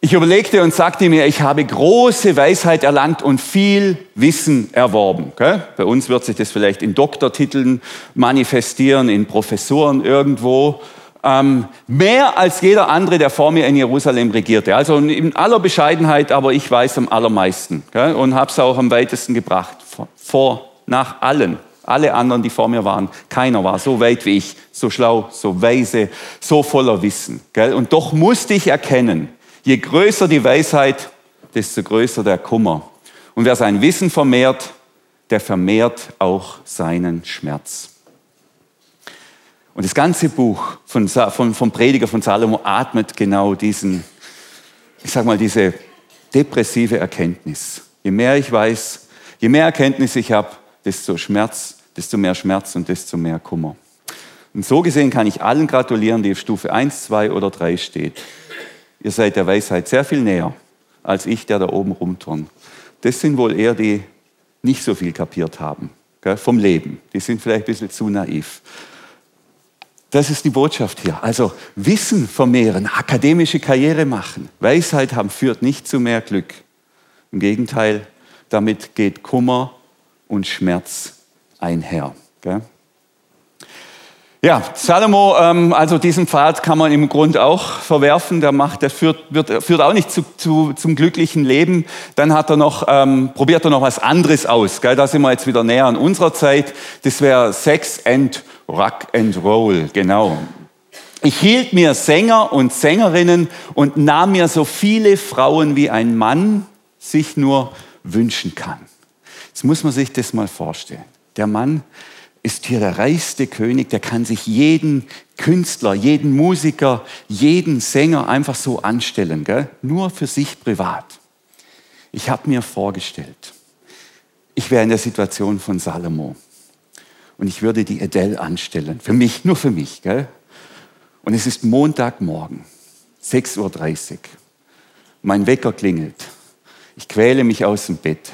[0.03, 5.33] ich überlegte und sagte mir, ich habe große Weisheit erlangt und viel Wissen erworben.
[5.33, 5.61] Okay?
[5.77, 7.83] Bei uns wird sich das vielleicht in Doktortiteln
[8.15, 10.81] manifestieren, in Professoren irgendwo
[11.23, 14.75] ähm, mehr als jeder andere, der vor mir in Jerusalem regierte.
[14.75, 18.15] Also in aller Bescheidenheit, aber ich weiß am allermeisten gell?
[18.15, 19.77] und habe es auch am weitesten gebracht.
[20.17, 21.59] Vor, nach allen.
[21.85, 25.61] Alle anderen, die vor mir waren, keiner war so weit wie ich, so schlau, so
[25.61, 26.09] weise,
[26.39, 27.41] so voller Wissen.
[27.53, 27.75] Gell?
[27.75, 29.29] Und doch musste ich erkennen,
[29.63, 31.11] je größer die Weisheit,
[31.55, 32.91] desto größer der Kummer.
[33.35, 34.73] Und wer sein Wissen vermehrt,
[35.31, 37.91] der vermehrt auch seinen Schmerz.
[39.75, 44.05] Und das ganze Buch von, von, vom Prediger von Salomo atmet genau diesen,
[45.03, 45.73] ich sag mal, diese
[46.35, 47.83] depressive Erkenntnis.
[48.03, 50.49] Je mehr ich weiß, je mehr Erkenntnis ich habe,
[50.85, 53.77] desto Schmerz, desto mehr Schmerz und desto mehr Kummer.
[54.53, 58.21] Und so gesehen kann ich allen gratulieren, die auf Stufe 1, 2 oder 3 steht.
[59.03, 60.55] Ihr seid der Weisheit sehr viel näher
[61.03, 62.51] als ich, der da oben rumturnt.
[63.01, 64.03] Das sind wohl eher die,
[64.63, 67.01] nicht so viel kapiert haben gell, vom Leben.
[67.13, 68.61] Die sind vielleicht ein bisschen zu naiv.
[70.11, 71.23] Das ist die Botschaft hier.
[71.23, 76.53] Also Wissen vermehren, akademische Karriere machen, Weisheit haben führt nicht zu mehr Glück.
[77.33, 78.07] Im Gegenteil,
[78.49, 79.75] damit geht Kummer
[80.27, 81.15] und Schmerz
[81.59, 82.15] einher.
[82.41, 82.61] Gell?
[84.43, 88.41] Ja, Salomo, ähm, also diesen Pfad kann man im Grund auch verwerfen.
[88.41, 91.85] Der macht, der führt, wird, führt auch nicht zu, zu, zum glücklichen Leben.
[92.15, 94.81] Dann hat er noch, ähm, probiert er noch was anderes aus.
[94.81, 94.97] Gell?
[94.97, 96.73] Da sind wir jetzt wieder näher an unserer Zeit.
[97.03, 100.39] Das wäre Sex and Rock and Roll, genau.
[101.23, 106.65] Ich hielt mir Sänger und Sängerinnen und nahm mir so viele Frauen, wie ein Mann
[106.99, 107.73] sich nur
[108.05, 108.79] wünschen kann.
[109.49, 111.05] Jetzt muss man sich das mal vorstellen.
[111.37, 111.83] Der Mann
[112.43, 118.55] ist hier der reichste König, der kann sich jeden Künstler, jeden Musiker, jeden Sänger einfach
[118.55, 119.69] so anstellen, gell?
[119.83, 121.21] nur für sich privat.
[122.13, 123.53] Ich habe mir vorgestellt,
[124.55, 126.35] ich wäre in der Situation von Salomo
[127.39, 129.01] und ich würde die Adele anstellen.
[129.01, 130.03] Für mich, nur für mich.
[130.03, 130.29] Gell?
[131.23, 132.65] Und es ist Montagmorgen,
[133.23, 133.59] 6.30
[134.13, 134.19] Uhr.
[135.23, 136.27] Mein Wecker klingelt.
[136.97, 138.33] Ich quäle mich aus dem Bett.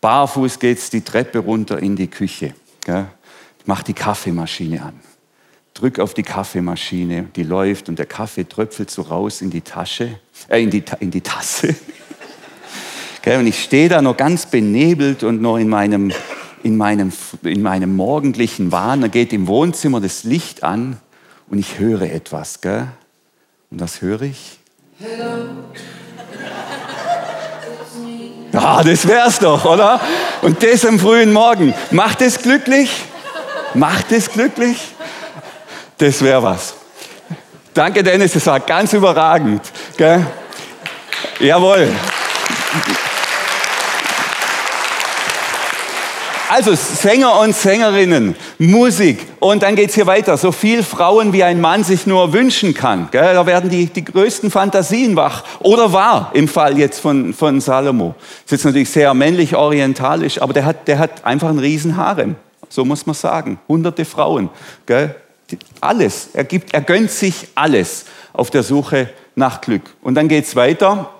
[0.00, 2.54] Barfuß geht es die Treppe runter in die Küche.
[2.84, 3.08] Gell?
[3.68, 4.94] Ich mache die Kaffeemaschine an.
[5.74, 10.18] Drück auf die Kaffeemaschine, die läuft und der Kaffee tröpfelt so raus in die Tasche,
[10.48, 11.76] äh, in die, in die Tasse.
[13.26, 16.12] und ich stehe da noch ganz benebelt und noch in meinem
[16.62, 20.96] in meinem, in meinem morgendlichen Wahn, da geht im Wohnzimmer das Licht an
[21.50, 22.62] und ich höre etwas.
[22.62, 22.88] Gell?
[23.70, 24.60] Und was höre ich?
[24.98, 25.44] Hello.
[28.50, 30.00] Ja, das wär's doch, oder?
[30.40, 31.74] Und das am frühen Morgen.
[31.90, 33.04] Macht es glücklich?
[33.78, 34.76] Macht es glücklich?
[35.98, 36.74] Das wäre was.
[37.74, 39.62] Danke, Dennis, das war ganz überragend.
[39.96, 40.26] Gell?
[41.38, 41.88] Jawohl.
[46.48, 50.36] Also Sänger und Sängerinnen, Musik und dann geht's hier weiter.
[50.36, 53.08] So viel Frauen, wie ein Mann sich nur wünschen kann.
[53.12, 53.34] Gell?
[53.34, 55.44] Da werden die, die größten Fantasien wach.
[55.60, 58.16] Oder wahr im Fall jetzt von, von Salomo.
[58.18, 62.34] Das ist jetzt natürlich sehr männlich-orientalisch, aber der hat, der hat einfach einen riesen Harem.
[62.68, 63.58] So muss man sagen.
[63.68, 64.50] Hunderte Frauen.
[64.86, 65.14] Gell?
[65.80, 66.30] Alles.
[66.34, 69.82] Er, gibt, er gönnt sich alles auf der Suche nach Glück.
[70.02, 71.10] Und dann geht's weiter.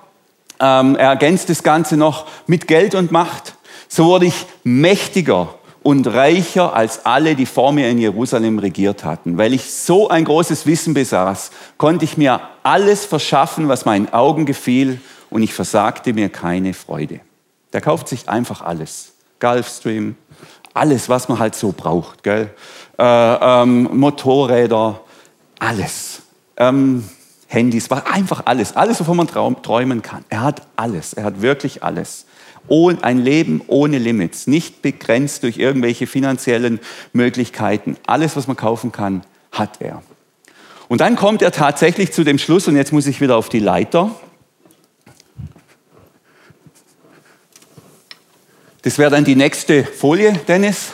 [0.61, 3.55] Ähm, er ergänzt das Ganze noch mit Geld und Macht.
[3.89, 9.39] So wurde ich mächtiger und reicher als alle, die vor mir in Jerusalem regiert hatten.
[9.39, 14.45] Weil ich so ein großes Wissen besaß, konnte ich mir alles verschaffen, was meinen Augen
[14.45, 17.21] gefiel, und ich versagte mir keine Freude.
[17.73, 19.13] Der kauft sich einfach alles.
[19.41, 20.17] Gulfstream,
[20.79, 22.23] alles, was man halt so braucht.
[22.23, 22.51] Gell?
[22.99, 25.01] Äh, ähm, Motorräder,
[25.59, 26.23] alles.
[26.57, 27.05] Ähm,
[27.47, 28.77] Handys, einfach alles.
[28.77, 30.25] Alles, wovon man träumen kann.
[30.29, 31.15] Er hat alles.
[31.15, 32.27] Er hat wirklich alles
[33.03, 36.81] ein Leben ohne Limits, nicht begrenzt durch irgendwelche finanziellen
[37.13, 37.97] Möglichkeiten.
[38.07, 40.03] Alles, was man kaufen kann, hat er.
[40.89, 43.59] Und dann kommt er tatsächlich zu dem Schluss, und jetzt muss ich wieder auf die
[43.59, 44.11] Leiter.
[48.89, 50.93] Das wäre dann die nächste Folie, Dennis.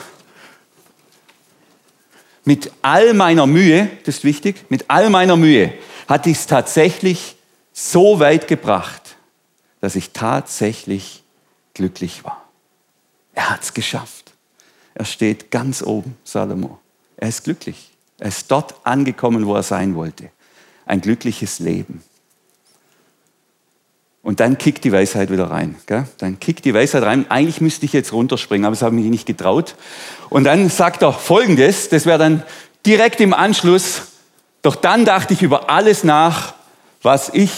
[2.43, 5.71] Mit all meiner Mühe, das ist wichtig, mit all meiner Mühe
[6.09, 7.37] hat ich es tatsächlich
[7.71, 9.15] so weit gebracht,
[9.79, 11.23] dass ich tatsächlich
[11.73, 12.43] glücklich war.
[13.33, 14.33] Er hat es geschafft.
[14.93, 16.79] Er steht ganz oben, Salomo.
[17.15, 17.91] Er ist glücklich.
[18.17, 20.31] Er ist dort angekommen, wo er sein wollte.
[20.85, 22.03] Ein glückliches Leben.
[24.25, 25.75] Und dann kickt die Weisheit wieder rein.
[25.85, 26.05] Gell?
[26.17, 27.29] Dann kickt die Weisheit rein.
[27.29, 29.75] Eigentlich müsste ich jetzt runterspringen, aber das habe ich mich nicht getraut.
[30.31, 32.43] Und dann sagt er Folgendes, das wäre dann
[32.87, 34.01] direkt im Anschluss.
[34.63, 36.55] Doch dann dachte ich über alles nach,
[37.03, 37.51] was ich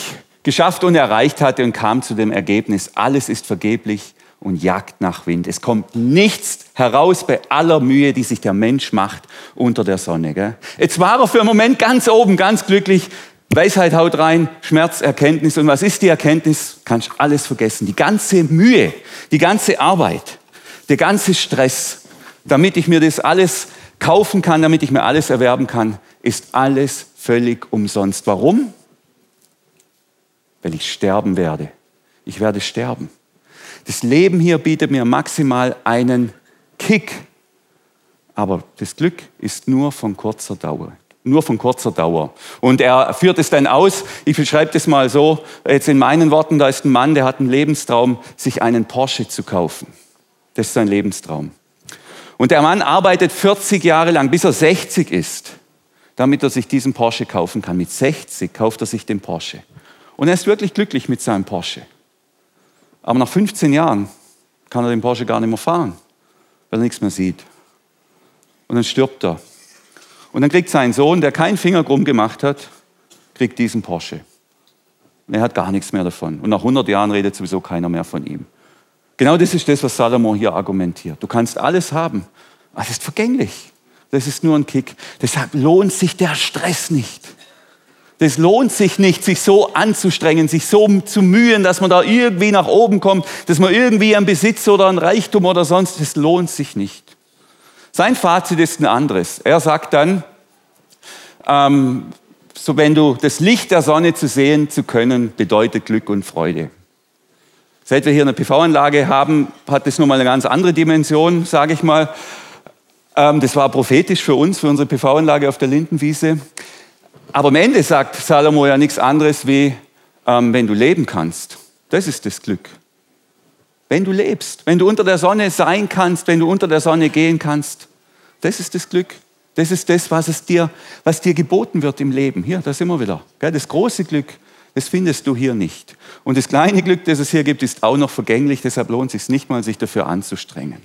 [0.44, 5.26] geschafft und erreicht hatte und kam zu dem Ergebnis, alles ist vergeblich und jagt nach
[5.26, 5.48] Wind.
[5.48, 9.24] Es kommt nichts heraus bei aller Mühe, die sich der Mensch macht
[9.56, 10.34] unter der Sonne.
[10.34, 10.58] Gell?
[10.78, 13.08] Jetzt war er für einen Moment ganz oben, ganz glücklich,
[13.50, 15.58] Weisheit haut rein, Schmerz, Erkenntnis.
[15.58, 16.82] Und was ist die Erkenntnis?
[16.84, 17.86] Kannst alles vergessen.
[17.86, 18.94] Die ganze Mühe,
[19.32, 20.40] die ganze Arbeit,
[20.90, 22.02] der ganze Stress,
[22.44, 23.68] damit ich mir das alles
[24.00, 28.28] kaufen kann, damit ich mir alles erwerben kann, ist alles völlig umsonst.
[28.28, 28.74] Warum?
[30.62, 31.72] Weil ich sterben werde.
[32.26, 33.10] Ich werde sterben.
[33.86, 36.34] Das Leben hier bietet mir maximal einen
[36.78, 37.14] Kick.
[38.36, 40.92] Aber das Glück ist nur von kurzer Dauer
[41.30, 42.34] nur von kurzer Dauer.
[42.62, 46.60] Und er führt es dann aus, ich beschreibe das mal so, jetzt in meinen Worten,
[46.60, 49.88] da ist ein Mann, der hat einen Lebenstraum, sich einen Porsche zu kaufen.
[50.56, 51.52] Das ist sein Lebenstraum.
[52.38, 55.54] Und der Mann arbeitet 40 Jahre lang, bis er 60 ist,
[56.16, 57.78] damit er sich diesen Porsche kaufen kann.
[57.78, 59.64] Mit 60 kauft er sich den Porsche.
[60.16, 61.84] Und er ist wirklich glücklich mit seinem Porsche.
[63.04, 64.10] Aber nach 15 Jahren
[64.70, 65.94] kann er den Porsche gar nicht mehr fahren,
[66.70, 67.44] weil er nichts mehr sieht.
[68.68, 69.40] Und dann stirbt er.
[70.38, 72.70] Und dann kriegt sein Sohn, der keinen Finger krumm gemacht hat,
[73.34, 74.20] kriegt diesen Porsche.
[75.28, 76.40] Und er hat gar nichts mehr davon.
[76.42, 78.46] Und nach 100 Jahren redet sowieso keiner mehr von ihm.
[79.18, 81.18] Genau das ist das, was Salomo hier argumentiert.
[81.24, 82.24] Du kannst alles haben,
[82.76, 83.72] das ist vergänglich.
[84.12, 84.96] Das ist nur ein Kick.
[85.24, 87.28] Deshalb lohnt sich der Stress nicht.
[88.20, 92.52] Das lohnt sich nicht, sich so anzustrengen, sich so zu mühen, dass man da irgendwie
[92.52, 96.52] nach oben kommt, dass man irgendwie einen Besitz oder ein Reichtum oder sonst, das lohnt
[96.52, 97.17] sich nicht.
[97.98, 99.40] Sein Fazit ist ein anderes.
[99.40, 100.24] Er sagt dann,
[101.48, 102.04] ähm,
[102.54, 106.70] so wenn du das Licht der Sonne zu sehen zu können, bedeutet Glück und Freude.
[107.84, 111.74] Seit wir hier eine PV-Anlage haben, hat das nun mal eine ganz andere Dimension, sage
[111.74, 112.14] ich mal.
[113.16, 116.38] Ähm, das war prophetisch für uns, für unsere PV-Anlage auf der Lindenwiese.
[117.34, 119.74] Aber am Ende sagt Salomo ja nichts anderes wie,
[120.28, 121.58] ähm, wenn du leben kannst.
[121.90, 122.70] Das ist das Glück.
[123.90, 127.10] Wenn du lebst, wenn du unter der Sonne sein kannst, wenn du unter der Sonne
[127.10, 127.88] gehen kannst,
[128.42, 129.16] das ist das Glück.
[129.56, 130.70] Das ist das, was, es dir,
[131.04, 132.44] was dir geboten wird im Leben.
[132.44, 133.24] Hier, da sind wir wieder.
[133.40, 134.28] Das große Glück,
[134.76, 135.96] das findest du hier nicht.
[136.24, 138.62] Und das kleine Glück, das es hier gibt, ist auch noch vergänglich.
[138.62, 140.84] Deshalb lohnt es sich nicht mal, sich dafür anzustrengen.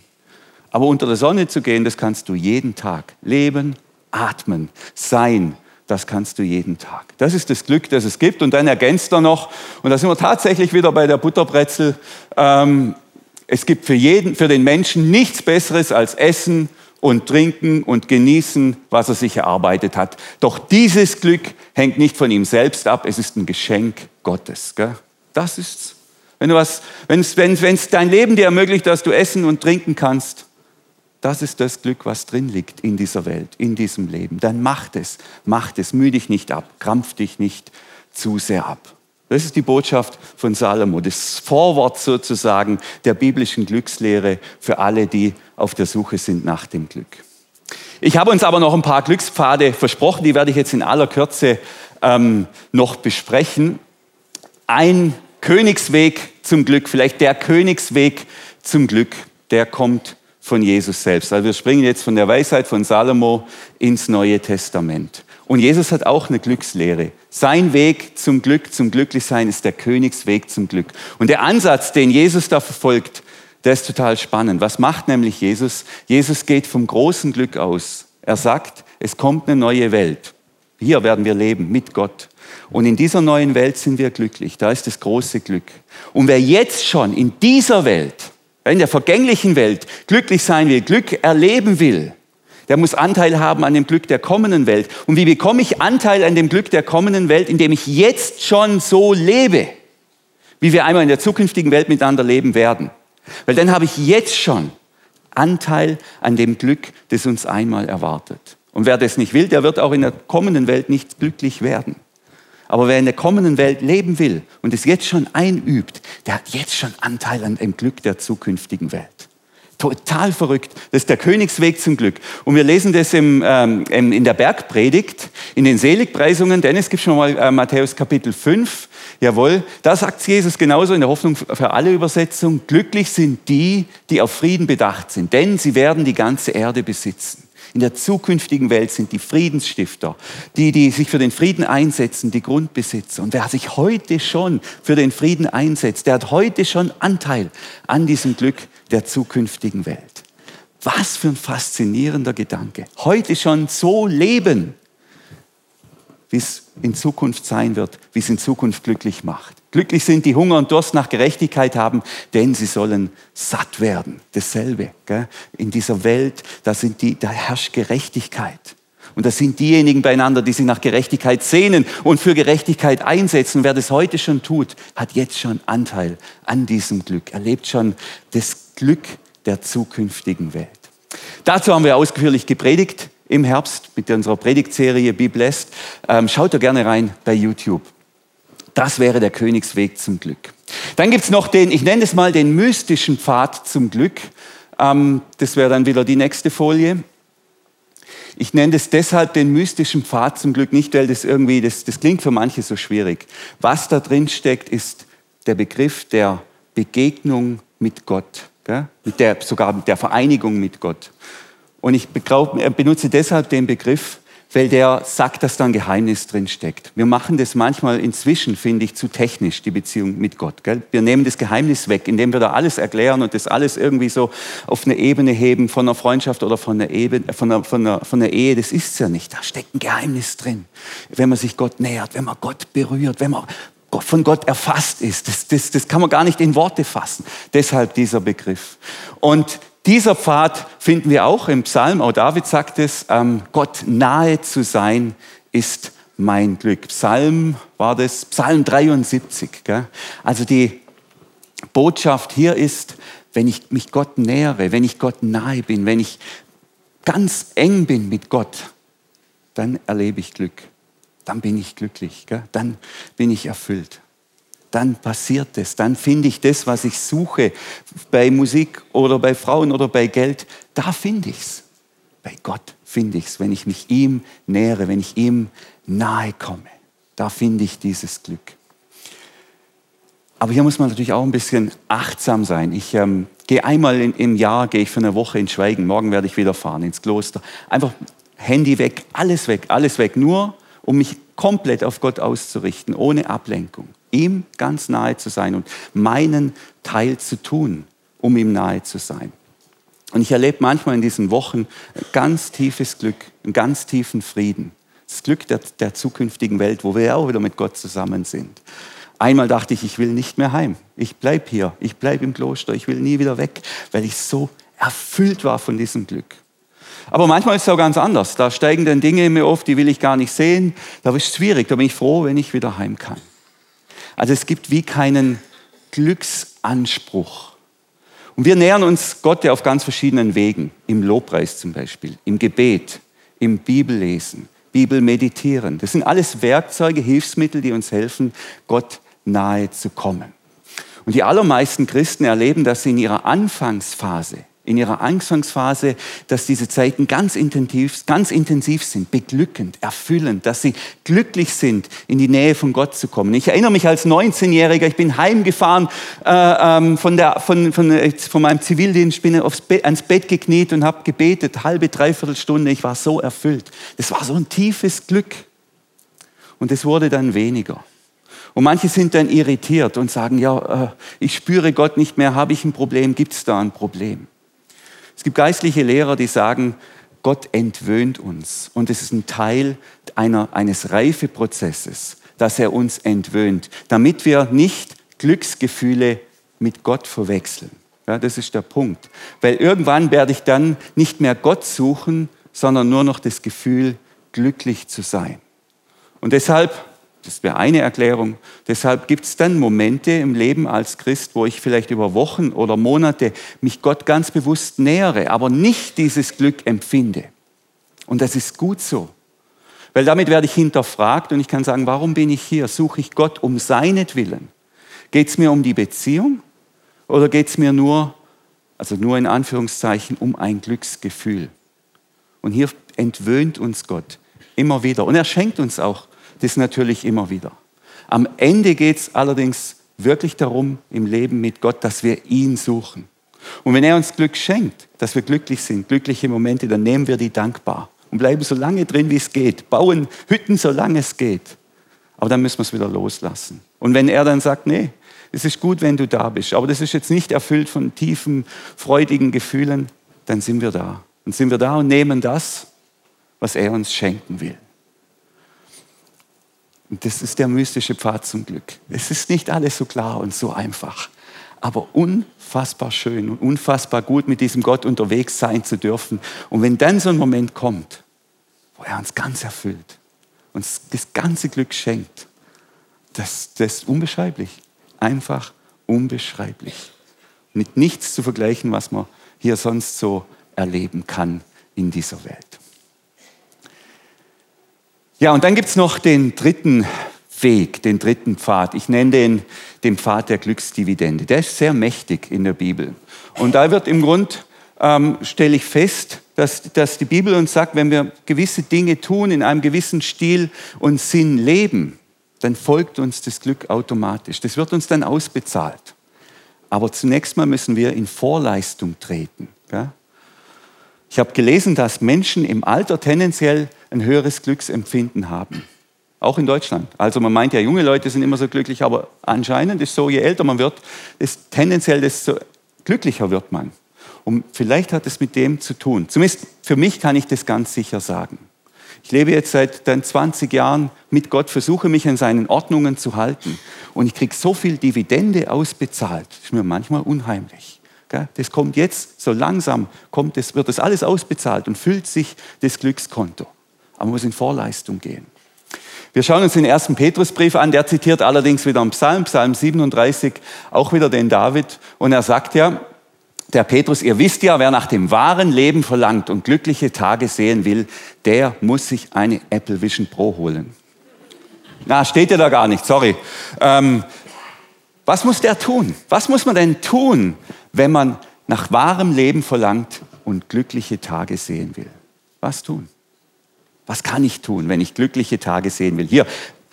[0.70, 3.12] Aber unter der Sonne zu gehen, das kannst du jeden Tag.
[3.20, 3.74] Leben,
[4.10, 5.54] atmen, sein,
[5.92, 7.05] das kannst du jeden Tag.
[7.18, 8.40] Das ist das Glück, das es gibt.
[8.40, 9.50] Und dann ergänzt er noch,
[9.83, 11.96] und da sind wir tatsächlich wieder bei der Butterbrezel,
[12.35, 12.94] ähm,
[13.46, 18.78] es gibt für, jeden, für den Menschen nichts Besseres als Essen und trinken und genießen,
[18.88, 20.16] was er sich erarbeitet hat.
[20.40, 21.42] Doch dieses Glück
[21.74, 24.74] hängt nicht von ihm selbst ab, es ist ein Geschenk Gottes.
[24.74, 24.96] Gell?
[25.35, 25.94] Das ist's.
[26.38, 30.46] Wenn wenn's dein Leben dir ermöglicht, dass du essen und trinken kannst,
[31.22, 34.38] das ist das Glück, was drin liegt in dieser Welt, in diesem Leben.
[34.40, 37.70] Dann mach es, mach es, müh dich nicht ab, krampf dich nicht
[38.12, 38.96] zu sehr ab.
[39.28, 45.32] Das ist die Botschaft von Salomo, das Vorwort sozusagen der biblischen Glückslehre für alle, die
[45.56, 47.06] auf der Suche sind nach dem Glück.
[48.00, 51.06] Ich habe uns aber noch ein paar Glückspfade versprochen, die werde ich jetzt in aller
[51.06, 51.58] Kürze
[52.02, 53.78] ähm, noch besprechen.
[54.66, 58.26] Ein Königsweg zum Glück, vielleicht der Königsweg
[58.61, 59.14] zum Glück,
[59.52, 61.33] der kommt von Jesus selbst.
[61.33, 63.46] Also wir springen jetzt von der Weisheit von Salomo
[63.78, 65.24] ins Neue Testament.
[65.46, 67.12] Und Jesus hat auch eine Glückslehre.
[67.31, 70.88] Sein Weg zum Glück, zum Glücklichsein ist der Königsweg zum Glück.
[71.20, 73.22] Und der Ansatz, den Jesus da verfolgt,
[73.62, 74.61] der ist total spannend.
[74.61, 75.85] Was macht nämlich Jesus?
[76.09, 78.07] Jesus geht vom großen Glück aus.
[78.20, 80.35] Er sagt, es kommt eine neue Welt.
[80.81, 82.28] Hier werden wir leben mit Gott.
[82.70, 84.59] Und in dieser neuen Welt sind wir glücklich.
[84.59, 85.70] Da ist das große Glück.
[86.12, 88.31] Und wer jetzt schon in dieser Welt,
[88.64, 92.12] in der vergänglichen Welt glücklich sein will, Glück erleben will,
[92.68, 94.88] der muss Anteil haben an dem Glück der kommenden Welt.
[95.07, 98.81] Und wie bekomme ich Anteil an dem Glück der kommenden Welt, indem ich jetzt schon
[98.81, 99.68] so lebe,
[100.61, 102.90] wie wir einmal in der zukünftigen Welt miteinander leben werden?
[103.46, 104.70] Weil dann habe ich jetzt schon
[105.35, 108.57] Anteil an dem Glück, das uns einmal erwartet.
[108.72, 111.96] Und wer das nicht will, der wird auch in der kommenden Welt nicht glücklich werden.
[112.72, 116.48] Aber wer in der kommenden Welt leben will und es jetzt schon einübt, der hat
[116.54, 119.28] jetzt schon Anteil an dem Glück der zukünftigen Welt.
[119.76, 120.72] Total verrückt.
[120.90, 122.14] Das ist der Königsweg zum Glück.
[122.44, 126.62] Und wir lesen das im, ähm, in der Bergpredigt, in den Seligpreisungen.
[126.62, 128.88] Dennis, gibt schon mal äh, Matthäus Kapitel 5.
[129.20, 134.22] Jawohl, da sagt Jesus genauso in der Hoffnung für alle Übersetzung, glücklich sind die, die
[134.22, 137.48] auf Frieden bedacht sind, denn sie werden die ganze Erde besitzen.
[137.74, 140.16] In der zukünftigen Welt sind die Friedensstifter,
[140.56, 143.22] die, die sich für den Frieden einsetzen, die Grundbesitzer.
[143.22, 147.50] Und wer sich heute schon für den Frieden einsetzt, der hat heute schon Anteil
[147.87, 148.56] an diesem Glück
[148.90, 150.22] der zukünftigen Welt.
[150.82, 152.85] Was für ein faszinierender Gedanke.
[152.98, 154.74] Heute schon so leben,
[156.32, 159.54] wie es in Zukunft sein wird, wie es in Zukunft glücklich macht.
[159.70, 164.20] Glücklich sind die Hunger und Durst nach Gerechtigkeit haben, denn sie sollen satt werden.
[164.32, 164.92] Dasselbe.
[165.04, 165.28] Gell?
[165.58, 168.76] In dieser Welt, da, sind die, da herrscht Gerechtigkeit.
[169.14, 173.62] Und das sind diejenigen beieinander, die sich nach Gerechtigkeit sehnen und für Gerechtigkeit einsetzen.
[173.62, 176.16] wer das heute schon tut, hat jetzt schon Anteil
[176.46, 177.94] an diesem Glück, erlebt schon
[178.30, 179.06] das Glück
[179.44, 180.70] der zukünftigen Welt.
[181.44, 185.68] Dazu haben wir ausführlich gepredigt im Herbst mit unserer Predigtserie Be Blessed.
[186.08, 187.82] Ähm, schaut da gerne rein bei YouTube.
[188.74, 190.52] Das wäre der Königsweg zum Glück.
[190.96, 194.20] Dann gibt es noch den, ich nenne es mal den mystischen Pfad zum Glück.
[194.78, 197.02] Ähm, das wäre dann wieder die nächste Folie.
[198.36, 202.00] Ich nenne es deshalb den mystischen Pfad zum Glück, nicht weil das irgendwie, das, das
[202.00, 203.26] klingt für manche so schwierig.
[203.60, 205.06] Was da drin steckt, ist
[205.46, 206.42] der Begriff der
[206.74, 208.88] Begegnung mit Gott, gell?
[209.04, 211.10] Mit der, sogar mit der Vereinigung mit Gott.
[211.82, 214.20] Und ich benutze deshalb den Begriff,
[214.54, 216.92] weil der sagt, dass da ein Geheimnis drin steckt.
[216.94, 220.62] Wir machen das manchmal inzwischen, finde ich, zu technisch, die Beziehung mit Gott.
[220.62, 220.82] Gell?
[220.90, 224.30] Wir nehmen das Geheimnis weg, indem wir da alles erklären und das alles irgendwie so
[224.66, 228.04] auf eine Ebene heben von einer Freundschaft oder von einer, Ebene, von einer, von einer,
[228.04, 228.54] von einer Ehe.
[228.54, 229.32] Das ist es ja nicht.
[229.32, 230.66] Da steckt ein Geheimnis drin.
[231.08, 233.44] Wenn man sich Gott nähert, wenn man Gott berührt, wenn man
[234.00, 235.28] von Gott erfasst ist.
[235.28, 237.24] Das, das, das kann man gar nicht in Worte fassen.
[237.52, 238.78] Deshalb dieser Begriff.
[239.20, 242.00] Und dieser Pfad finden wir auch im Psalm.
[242.00, 245.14] Auch David sagt es, ähm, Gott nahe zu sein
[245.50, 246.88] ist mein Glück.
[246.88, 249.64] Psalm war das, Psalm 73.
[249.64, 249.88] Gell?
[250.22, 250.80] Also die
[251.72, 252.96] Botschaft hier ist,
[253.32, 256.18] wenn ich mich Gott nähere, wenn ich Gott nahe bin, wenn ich
[257.04, 258.70] ganz eng bin mit Gott,
[259.54, 260.62] dann erlebe ich Glück.
[261.24, 262.26] Dann bin ich glücklich.
[262.26, 262.44] Gell?
[262.52, 262.76] Dann
[263.16, 264.00] bin ich erfüllt
[264.72, 265.76] dann passiert es.
[265.76, 267.52] Dann finde ich das, was ich suche,
[268.11, 271.62] bei Musik oder bei Frauen oder bei Geld, da finde ich es.
[272.22, 275.48] Bei Gott finde ich es, wenn ich mich ihm nähere, wenn ich ihm
[275.87, 276.62] nahe komme.
[277.16, 278.56] Da finde ich dieses Glück.
[280.38, 282.72] Aber hier muss man natürlich auch ein bisschen achtsam sein.
[282.72, 285.87] Ich ähm, gehe einmal in, im Jahr, gehe ich für eine Woche in Schweigen.
[285.87, 287.40] Morgen werde ich wieder fahren ins Kloster.
[287.68, 287.92] Einfach
[288.37, 290.16] Handy weg, alles weg, alles weg.
[290.16, 295.66] Nur um mich komplett auf Gott auszurichten, ohne Ablenkung ihm ganz nahe zu sein und
[295.94, 297.85] meinen Teil zu tun,
[298.20, 299.33] um ihm nahe zu sein.
[300.12, 301.66] Und ich erlebe manchmal in diesen Wochen
[302.12, 304.72] ganz tiefes Glück, einen ganz tiefen Frieden.
[305.09, 308.61] Das Glück der, der zukünftigen Welt, wo wir auch wieder mit Gott zusammen sind.
[309.18, 310.77] Einmal dachte ich, ich will nicht mehr heim.
[310.96, 311.75] Ich bleibe hier.
[311.81, 312.75] Ich bleibe im Kloster.
[312.75, 316.35] Ich will nie wieder weg, weil ich so erfüllt war von diesem Glück.
[317.11, 318.37] Aber manchmal ist es auch ganz anders.
[318.37, 320.75] Da steigen dann Dinge in mir auf, die will ich gar nicht sehen.
[321.03, 321.68] Da ist es schwierig.
[321.68, 323.20] Da bin ich froh, wenn ich wieder heim kann.
[324.16, 325.38] Also es gibt wie keinen
[325.90, 327.53] Glücksanspruch.
[328.37, 330.70] Und wir nähern uns Gott ja auf ganz verschiedenen Wegen.
[330.87, 333.01] Im Lobpreis zum Beispiel, im Gebet,
[333.38, 335.79] im Bibellesen, Bibelmeditieren.
[335.79, 338.33] Das sind alles Werkzeuge, Hilfsmittel, die uns helfen,
[338.66, 340.33] Gott nahe zu kommen.
[341.05, 345.96] Und die allermeisten Christen erleben das in ihrer Anfangsphase in ihrer Anfangsphase,
[346.29, 352.18] dass diese Zeiten ganz intensiv, ganz intensiv sind, beglückend, erfüllend, dass sie glücklich sind, in
[352.18, 353.35] die Nähe von Gott zu kommen.
[353.35, 355.88] Ich erinnere mich als 19-Jähriger, ich bin heimgefahren
[356.25, 356.31] äh,
[356.79, 360.72] ähm, von, der, von, von, äh, von meinem Zivildienst, bin aufs Bett, ans Bett gekniet
[360.72, 362.70] und habe gebetet, halbe, dreiviertel Stunde.
[362.70, 363.70] Ich war so erfüllt.
[363.96, 365.35] Das war so ein tiefes Glück.
[366.61, 367.83] Und es wurde dann weniger.
[368.55, 372.53] Und manche sind dann irritiert und sagen, ja, äh, ich spüre Gott nicht mehr, habe
[372.53, 374.29] ich ein Problem, gibt es da ein Problem?
[375.23, 376.75] Es gibt geistliche Lehrer, die sagen,
[377.23, 378.73] Gott entwöhnt uns.
[378.75, 379.79] Und es ist ein Teil
[380.16, 386.18] einer, eines Reifeprozesses, dass er uns entwöhnt, damit wir nicht Glücksgefühle
[386.58, 387.70] mit Gott verwechseln.
[388.08, 389.10] Ja, das ist der Punkt.
[389.40, 393.94] Weil irgendwann werde ich dann nicht mehr Gott suchen, sondern nur noch das Gefühl,
[394.33, 395.40] glücklich zu sein.
[396.20, 396.73] Und deshalb
[397.25, 398.37] Das wäre eine Erklärung.
[398.66, 402.77] Deshalb gibt es dann Momente im Leben als Christ, wo ich vielleicht über Wochen oder
[402.77, 407.25] Monate mich Gott ganz bewusst nähere, aber nicht dieses Glück empfinde.
[408.06, 409.08] Und das ist gut so.
[409.94, 412.66] Weil damit werde ich hinterfragt und ich kann sagen, warum bin ich hier?
[412.66, 414.48] Suche ich Gott um seinetwillen?
[415.10, 416.42] Geht es mir um die Beziehung
[417.06, 418.14] oder geht es mir nur,
[418.79, 421.50] also nur in Anführungszeichen, um ein Glücksgefühl?
[422.40, 424.18] Und hier entwöhnt uns Gott
[424.56, 425.04] immer wieder.
[425.04, 426.08] Und er schenkt uns auch
[426.42, 427.52] das natürlich immer wieder.
[428.08, 433.08] Am Ende geht es allerdings wirklich darum im Leben mit Gott, dass wir ihn suchen.
[433.64, 437.16] Und wenn er uns Glück schenkt, dass wir glücklich sind, glückliche Momente, dann nehmen wir
[437.16, 439.68] die dankbar und bleiben so lange drin, wie es geht.
[439.70, 441.56] Bauen Hütten, solange es geht.
[442.18, 443.60] Aber dann müssen wir es wieder loslassen.
[443.78, 444.90] Und wenn er dann sagt, nee,
[445.32, 448.44] es ist gut, wenn du da bist, aber das ist jetzt nicht erfüllt von tiefen,
[448.76, 449.88] freudigen Gefühlen,
[450.26, 451.02] dann sind wir da.
[451.24, 452.66] Und sind wir da und nehmen das,
[453.40, 454.56] was er uns schenken will.
[456.92, 458.74] Und das ist der mystische Pfad zum Glück.
[458.90, 461.08] Es ist nicht alles so klar und so einfach,
[461.62, 466.20] aber unfassbar schön und unfassbar gut, mit diesem Gott unterwegs sein zu dürfen.
[466.50, 468.04] Und wenn dann so ein Moment kommt,
[468.76, 469.98] wo er uns ganz erfüllt,
[470.52, 472.26] uns das ganze Glück schenkt,
[473.14, 474.50] das, das ist unbeschreiblich.
[475.00, 475.54] Einfach
[475.86, 476.92] unbeschreiblich.
[477.54, 479.06] Mit nichts zu vergleichen, was man
[479.38, 480.26] hier sonst so
[480.56, 481.40] erleben kann
[481.74, 482.52] in dieser Welt.
[485.23, 486.85] Ja, und dann gibt es noch den dritten
[487.42, 488.75] Weg, den dritten Pfad.
[488.75, 489.42] Ich nenne den
[489.85, 491.27] den Pfad der Glücksdividende.
[491.27, 492.92] Der ist sehr mächtig in der Bibel.
[493.38, 494.44] Und da wird im Grund,
[494.81, 499.31] ähm, stelle ich fest, dass, dass die Bibel uns sagt, wenn wir gewisse Dinge tun,
[499.31, 500.50] in einem gewissen Stil
[500.81, 502.00] und Sinn leben,
[502.40, 504.40] dann folgt uns das Glück automatisch.
[504.40, 505.94] Das wird uns dann ausbezahlt.
[506.68, 509.46] Aber zunächst mal müssen wir in Vorleistung treten.
[509.70, 509.92] Ja?
[511.10, 515.62] Ich habe gelesen, dass Menschen im Alter tendenziell ein höheres Glücksempfinden haben.
[516.20, 516.88] Auch in Deutschland.
[516.98, 520.18] Also man meint ja, junge Leute sind immer so glücklich, aber anscheinend ist so, je
[520.18, 520.74] älter man wird,
[521.18, 522.38] ist tendenziell desto
[522.84, 523.72] glücklicher wird man.
[524.24, 526.08] Und vielleicht hat es mit dem zu tun.
[526.08, 528.38] Zumindest für mich kann ich das ganz sicher sagen.
[529.02, 533.16] Ich lebe jetzt seit dann 20 Jahren mit Gott, versuche mich in seinen Ordnungen zu
[533.16, 533.58] halten.
[533.94, 536.28] Und ich kriege so viel Dividende ausbezahlt.
[536.30, 537.80] Das ist mir manchmal unheimlich.
[538.34, 542.78] Das kommt jetzt, so langsam kommt es, wird das alles ausbezahlt und füllt sich das
[542.78, 543.46] Glückskonto.
[544.03, 545.29] Aber man muss in Vorleistung gehen.
[546.13, 550.33] Wir schauen uns den ersten Petrusbrief an, der zitiert allerdings wieder einen Psalm, Psalm 37,
[550.73, 551.79] auch wieder den David.
[551.98, 552.81] Und er sagt ja,
[553.53, 557.65] der Petrus, ihr wisst ja, wer nach dem wahren Leben verlangt und glückliche Tage sehen
[557.65, 557.87] will,
[558.25, 560.75] der muss sich eine Apple Vision Pro holen.
[561.87, 563.15] Na, steht ja da gar nicht, sorry.
[563.61, 564.03] Ähm,
[565.07, 565.94] was muss der tun?
[566.09, 567.37] Was muss man denn tun,
[567.73, 571.90] wenn man nach wahrem Leben verlangt und glückliche Tage sehen will.
[572.40, 572.88] Was tun?
[573.92, 576.06] Was kann ich tun, wenn ich glückliche Tage sehen will?
[576.06, 576.24] Hier,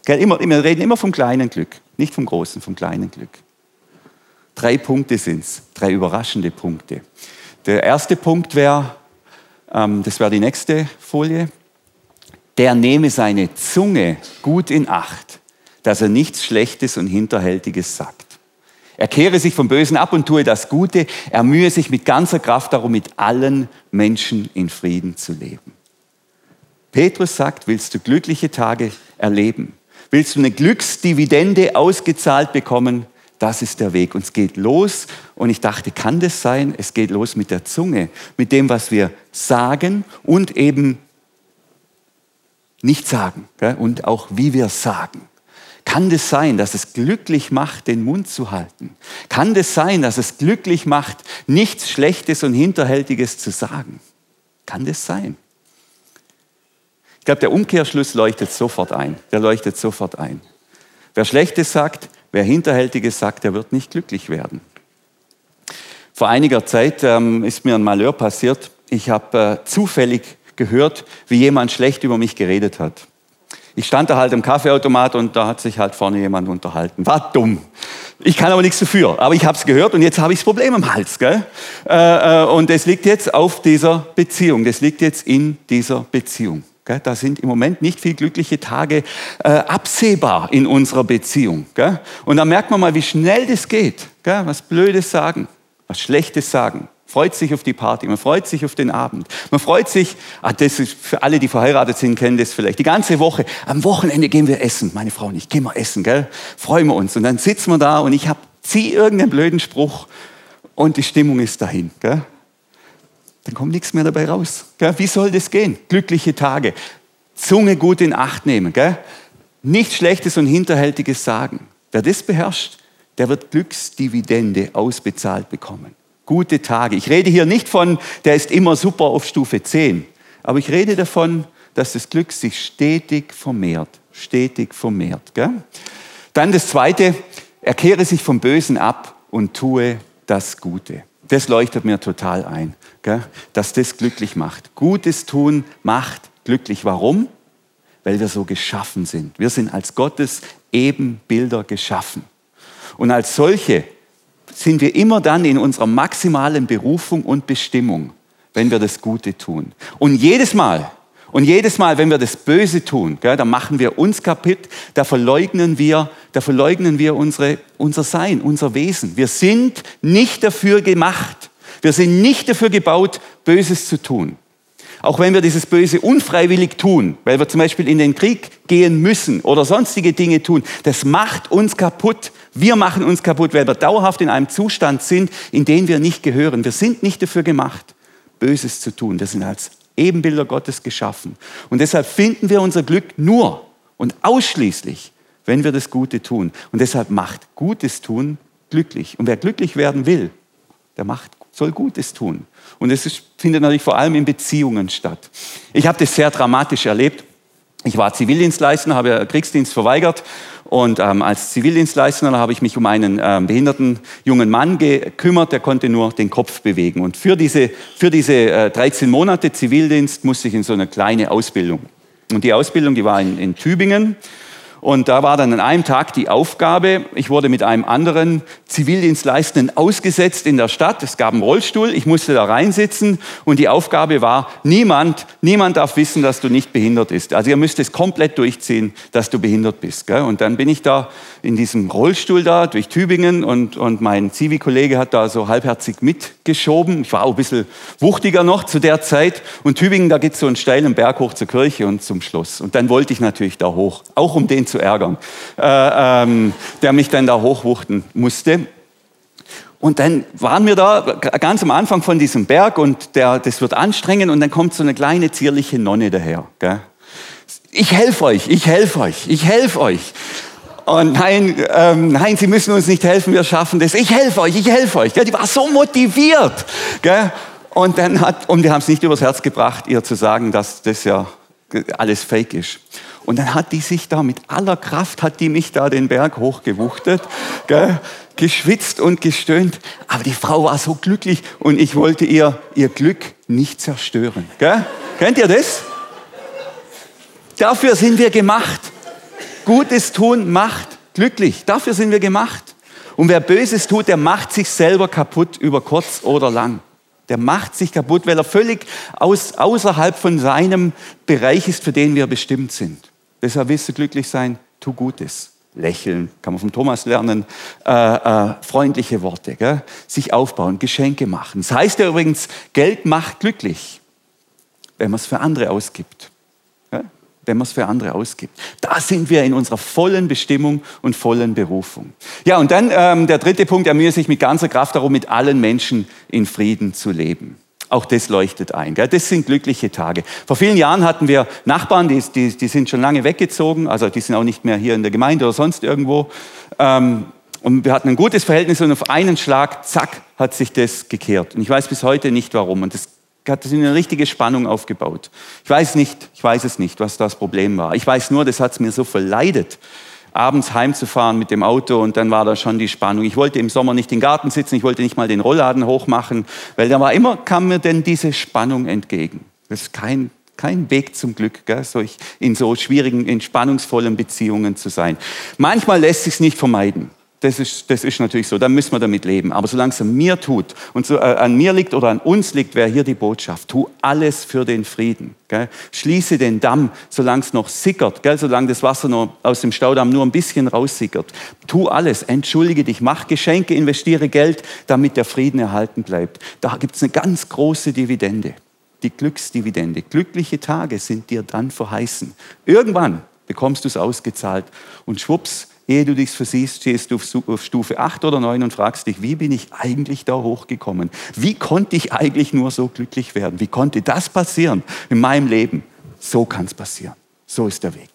[0.07, 3.39] immer, wir reden immer vom kleinen Glück, nicht vom großen, vom kleinen Glück.
[4.55, 7.01] Drei Punkte sind es, drei überraschende Punkte.
[7.65, 8.95] Der erste Punkt wäre,
[9.69, 11.49] ähm, das wäre die nächste Folie,
[12.57, 15.41] der nehme seine Zunge gut in Acht,
[15.83, 18.39] dass er nichts Schlechtes und Hinterhältiges sagt.
[18.95, 21.05] Er kehre sich vom Bösen ab und tue das Gute.
[21.31, 25.73] Er mühe sich mit ganzer Kraft darum, mit allen Menschen in Frieden zu leben.
[26.91, 29.73] Petrus sagt, willst du glückliche Tage erleben?
[30.11, 33.05] Willst du eine Glücksdividende ausgezahlt bekommen?
[33.37, 34.15] Das ist der Weg.
[34.15, 35.07] Und es geht los.
[35.35, 36.73] Und ich dachte, kann das sein?
[36.77, 40.97] Es geht los mit der Zunge, mit dem, was wir sagen und eben
[42.81, 45.21] nicht sagen und auch wie wir sagen.
[45.85, 48.95] Kann das sein, dass es glücklich macht, den Mund zu halten?
[49.27, 51.17] Kann das sein, dass es glücklich macht,
[51.47, 53.99] nichts Schlechtes und Hinterhältiges zu sagen?
[54.65, 55.35] Kann das sein?
[57.19, 59.17] Ich glaube, der Umkehrschluss leuchtet sofort ein.
[59.31, 60.41] Der leuchtet sofort ein.
[61.13, 64.61] Wer Schlechtes sagt, wer Hinterhältiges sagt, der wird nicht glücklich werden.
[66.13, 68.71] Vor einiger Zeit ähm, ist mir ein Malheur passiert.
[68.89, 73.07] Ich habe äh, zufällig gehört, wie jemand schlecht über mich geredet hat.
[73.75, 77.05] Ich stand da halt im Kaffeeautomat und da hat sich halt vorne jemand unterhalten.
[77.05, 77.59] War dumm.
[78.19, 79.17] Ich kann aber nichts dafür.
[79.19, 81.17] Aber ich habe es gehört und jetzt habe ich das Problem im Hals.
[81.17, 81.45] Gell?
[81.87, 84.65] Äh, äh, und es liegt jetzt auf dieser Beziehung.
[84.65, 86.63] Das liegt jetzt in dieser Beziehung.
[86.97, 89.03] Da sind im Moment nicht viel glückliche Tage
[89.43, 91.67] äh, absehbar in unserer Beziehung.
[91.75, 91.99] Gell?
[92.25, 94.07] Und da merkt man mal, wie schnell das geht.
[94.23, 94.41] Gell?
[94.45, 95.47] Was Blödes sagen,
[95.87, 99.27] was Schlechtes sagen freut sich auf die Party, man freut sich auf den Abend.
[99.49, 102.83] Man freut sich, ah, das ist für alle, die verheiratet sind, kennen das vielleicht, die
[102.83, 103.45] ganze Woche.
[103.65, 106.27] Am Wochenende gehen wir essen, meine Frau und ich, gehen wir essen, gell?
[106.55, 107.17] Freuen wir uns.
[107.17, 110.07] Und dann sitzen wir da und ich habe, zieh irgendeinen blöden Spruch
[110.75, 112.21] und die Stimmung ist dahin, gell?
[113.43, 114.65] Dann kommt nichts mehr dabei raus.
[114.77, 114.93] Gell?
[114.97, 115.77] Wie soll das gehen?
[115.87, 116.73] Glückliche Tage.
[117.35, 118.97] Zunge gut in Acht nehmen, gell?
[119.63, 121.67] nichts Schlechtes und Hinterhältiges sagen.
[121.91, 122.77] Wer das beherrscht,
[123.17, 125.95] der wird Glücksdividende ausbezahlt bekommen.
[126.25, 126.95] Gute Tage.
[126.95, 130.05] Ich rede hier nicht von, der ist immer super auf Stufe 10,
[130.43, 133.89] aber ich rede davon, dass das Glück sich stetig vermehrt.
[134.11, 135.33] Stetig vermehrt.
[135.33, 135.49] Gell?
[136.33, 137.15] Dann das Zweite,
[137.61, 141.03] er kehre sich vom Bösen ab und tue das Gute.
[141.29, 143.23] Das leuchtet mir total ein, gell?
[143.53, 144.75] dass das glücklich macht.
[144.75, 146.85] Gutes tun macht glücklich.
[146.85, 147.27] Warum?
[148.03, 149.37] Weil wir so geschaffen sind.
[149.37, 152.23] Wir sind als Gottes Ebenbilder geschaffen.
[152.97, 153.83] Und als solche
[154.53, 158.11] sind wir immer dann in unserer maximalen Berufung und Bestimmung,
[158.53, 159.73] wenn wir das Gute tun.
[159.99, 160.91] Und jedes Mal,
[161.31, 165.03] und jedes Mal, wenn wir das Böse tun, gell, da machen wir uns kaputt, da
[165.03, 169.15] verleugnen wir, da verleugnen wir unsere, unser Sein, unser Wesen.
[169.15, 171.49] Wir sind nicht dafür gemacht.
[171.81, 174.37] Wir sind nicht dafür gebaut, Böses zu tun.
[175.01, 179.01] Auch wenn wir dieses Böse unfreiwillig tun, weil wir zum Beispiel in den Krieg gehen
[179.01, 182.31] müssen oder sonstige Dinge tun, das macht uns kaputt.
[182.53, 186.21] Wir machen uns kaputt, weil wir dauerhaft in einem Zustand sind, in den wir nicht
[186.21, 186.65] gehören.
[186.65, 187.95] Wir sind nicht dafür gemacht,
[188.39, 189.19] Böses zu tun.
[189.19, 191.35] Wir sind als Ebenbilder Gottes geschaffen.
[191.69, 193.65] Und deshalb finden wir unser Glück nur
[193.97, 195.11] und ausschließlich,
[195.45, 196.51] wenn wir das Gute tun.
[196.71, 198.37] Und deshalb macht Gutes tun
[198.69, 199.17] glücklich.
[199.19, 200.31] Und wer glücklich werden will,
[200.97, 202.45] der macht, soll Gutes tun.
[202.77, 205.29] Und es findet natürlich vor allem in Beziehungen statt.
[205.73, 207.23] Ich habe das sehr dramatisch erlebt.
[207.83, 210.23] Ich war Zivildienstleister, habe Kriegsdienst verweigert
[210.69, 215.61] und ähm, als Zivildienstleister habe ich mich um einen ähm, behinderten jungen Mann gekümmert, der
[215.61, 217.01] konnte nur den Kopf bewegen.
[217.01, 221.31] Und für diese, für diese äh, 13 Monate Zivildienst musste ich in so eine kleine
[221.31, 221.79] Ausbildung.
[222.31, 224.15] Und die Ausbildung, die war in, in Tübingen.
[224.81, 229.75] Und da war dann an einem Tag die Aufgabe, ich wurde mit einem anderen Zivildienstleistenden
[229.75, 231.03] ausgesetzt in der Stadt.
[231.03, 235.97] Es gab einen Rollstuhl, ich musste da reinsitzen und die Aufgabe war, niemand, niemand darf
[235.97, 237.33] wissen, dass du nicht behindert bist.
[237.33, 240.07] Also ihr müsst es komplett durchziehen, dass du behindert bist.
[240.07, 240.21] Gell?
[240.21, 241.09] Und dann bin ich da
[241.41, 247.01] in diesem Rollstuhl da durch Tübingen und, und mein Zivi-Kollege hat da so halbherzig mitgeschoben.
[247.01, 247.65] Ich war auch ein bisschen
[247.99, 249.41] wuchtiger noch zu der Zeit.
[249.63, 252.61] Und Tübingen, da geht so einen steilen Berg hoch zur Kirche und zum Schluss.
[252.61, 255.17] Und dann wollte ich natürlich da hoch, auch um den zu ärgern,
[255.57, 258.67] äh, ähm, der mich dann da hochwuchten musste.
[259.79, 261.01] Und dann waren wir da
[261.39, 264.83] ganz am Anfang von diesem Berg und der, das wird anstrengend und dann kommt so
[264.83, 266.45] eine kleine zierliche Nonne daher.
[266.59, 266.81] Gell?
[267.71, 270.13] Ich helfe euch, ich helfe euch, ich helfe euch.
[270.85, 273.93] Und nein, ähm, nein, Sie müssen uns nicht helfen, wir schaffen das.
[273.93, 275.13] Ich helfe euch, ich helfe euch.
[275.13, 275.23] Gell?
[275.23, 276.65] Die war so motiviert.
[277.01, 277.31] Gell?
[277.69, 280.81] Und dann hat, und wir haben es nicht übers Herz gebracht, ihr zu sagen, dass
[280.81, 281.27] das ja
[281.97, 282.79] alles fake ist.
[283.29, 286.37] Und dann hat die sich da mit aller Kraft, hat die mich da den Berg
[286.37, 287.21] hochgewuchtet,
[287.67, 287.99] gell,
[288.37, 289.77] geschwitzt und gestöhnt.
[290.07, 294.49] Aber die Frau war so glücklich und ich wollte ihr ihr Glück nicht zerstören.
[294.57, 294.83] Gell?
[295.19, 295.83] Kennt ihr das?
[297.59, 298.81] Dafür sind wir gemacht.
[299.63, 301.65] Gutes tun macht glücklich.
[301.65, 302.73] Dafür sind wir gemacht.
[303.15, 306.79] Und wer Böses tut, der macht sich selber kaputt über kurz oder lang.
[307.27, 310.93] Der macht sich kaputt, weil er völlig aus, außerhalb von seinem
[311.27, 313.08] Bereich ist, für den wir bestimmt sind.
[313.41, 315.53] Deshalb willst du glücklich sein, tu Gutes.
[315.75, 317.45] Lächeln, kann man von Thomas lernen,
[317.85, 319.83] äh, äh, freundliche Worte, gell?
[320.07, 321.61] sich aufbauen, Geschenke machen.
[321.61, 324.01] Das heißt ja übrigens, Geld macht glücklich,
[324.97, 326.31] wenn man es für andere ausgibt
[327.49, 328.57] wenn man es für andere ausgibt.
[328.79, 332.13] Da sind wir in unserer vollen Bestimmung und vollen Berufung.
[332.45, 335.29] Ja, und dann ähm, der dritte Punkt, er mühe sich mit ganzer Kraft darum, mit
[335.29, 337.57] allen Menschen in Frieden zu leben.
[337.89, 338.93] Auch das leuchtet ein.
[338.93, 339.07] Gell?
[339.07, 340.23] Das sind glückliche Tage.
[340.45, 344.21] Vor vielen Jahren hatten wir Nachbarn, die, die, die, sind schon lange weggezogen, also die
[344.21, 346.29] sind auch nicht mehr hier in der Gemeinde oder sonst irgendwo.
[346.77, 347.25] Ähm,
[347.61, 351.55] und wir hatten ein gutes Verhältnis und auf einen Schlag, zack, hat sich das gekehrt.
[351.55, 352.83] Und ich weiß bis heute nicht warum.
[352.83, 353.09] Und das
[353.47, 355.31] hat eine richtige Spannung aufgebaut.
[355.63, 357.95] Ich weiß nicht, ich weiß es nicht, was das Problem war.
[357.95, 359.79] Ich weiß nur, das hat es mir so verleidet,
[360.39, 363.25] abends heimzufahren mit dem Auto und dann war da schon die Spannung.
[363.25, 366.45] Ich wollte im Sommer nicht im Garten sitzen, ich wollte nicht mal den Rollladen hochmachen,
[366.77, 369.41] weil da war immer, kam mir denn diese Spannung entgegen.
[369.67, 371.83] Das ist kein, kein Weg zum Glück, gell?
[371.83, 372.01] So
[372.39, 375.17] in so schwierigen, in spannungsvollen Beziehungen zu sein.
[375.57, 377.11] Manchmal lässt sich nicht vermeiden.
[377.41, 379.53] Das ist, das ist natürlich so, dann müssen wir damit leben.
[379.53, 382.53] Aber solange es an mir tut und so, äh, an mir liegt oder an uns
[382.53, 383.69] liegt, wäre hier die Botschaft.
[383.69, 385.35] Tu alles für den Frieden.
[385.47, 385.69] Gell?
[385.93, 388.37] Schließe den Damm, solange es noch sickert, gell?
[388.37, 391.31] solange das Wasser noch aus dem Staudamm nur ein bisschen raussickert.
[391.65, 396.39] Tu alles, entschuldige dich, mach Geschenke, investiere Geld, damit der Frieden erhalten bleibt.
[396.59, 398.53] Da gibt es eine ganz große Dividende,
[399.01, 400.01] die Glücksdividende.
[400.01, 402.33] Glückliche Tage sind dir dann verheißen.
[402.65, 404.65] Irgendwann bekommst du es ausgezahlt
[405.05, 409.07] und schwupps, Ehe du dich versiehst, stehst du auf Stufe 8 oder 9 und fragst
[409.07, 411.09] dich, wie bin ich eigentlich da hochgekommen?
[411.35, 413.59] Wie konnte ich eigentlich nur so glücklich werden?
[413.59, 415.81] Wie konnte das passieren in meinem Leben?
[416.19, 417.15] So kann es passieren.
[417.47, 418.09] So ist der Weg.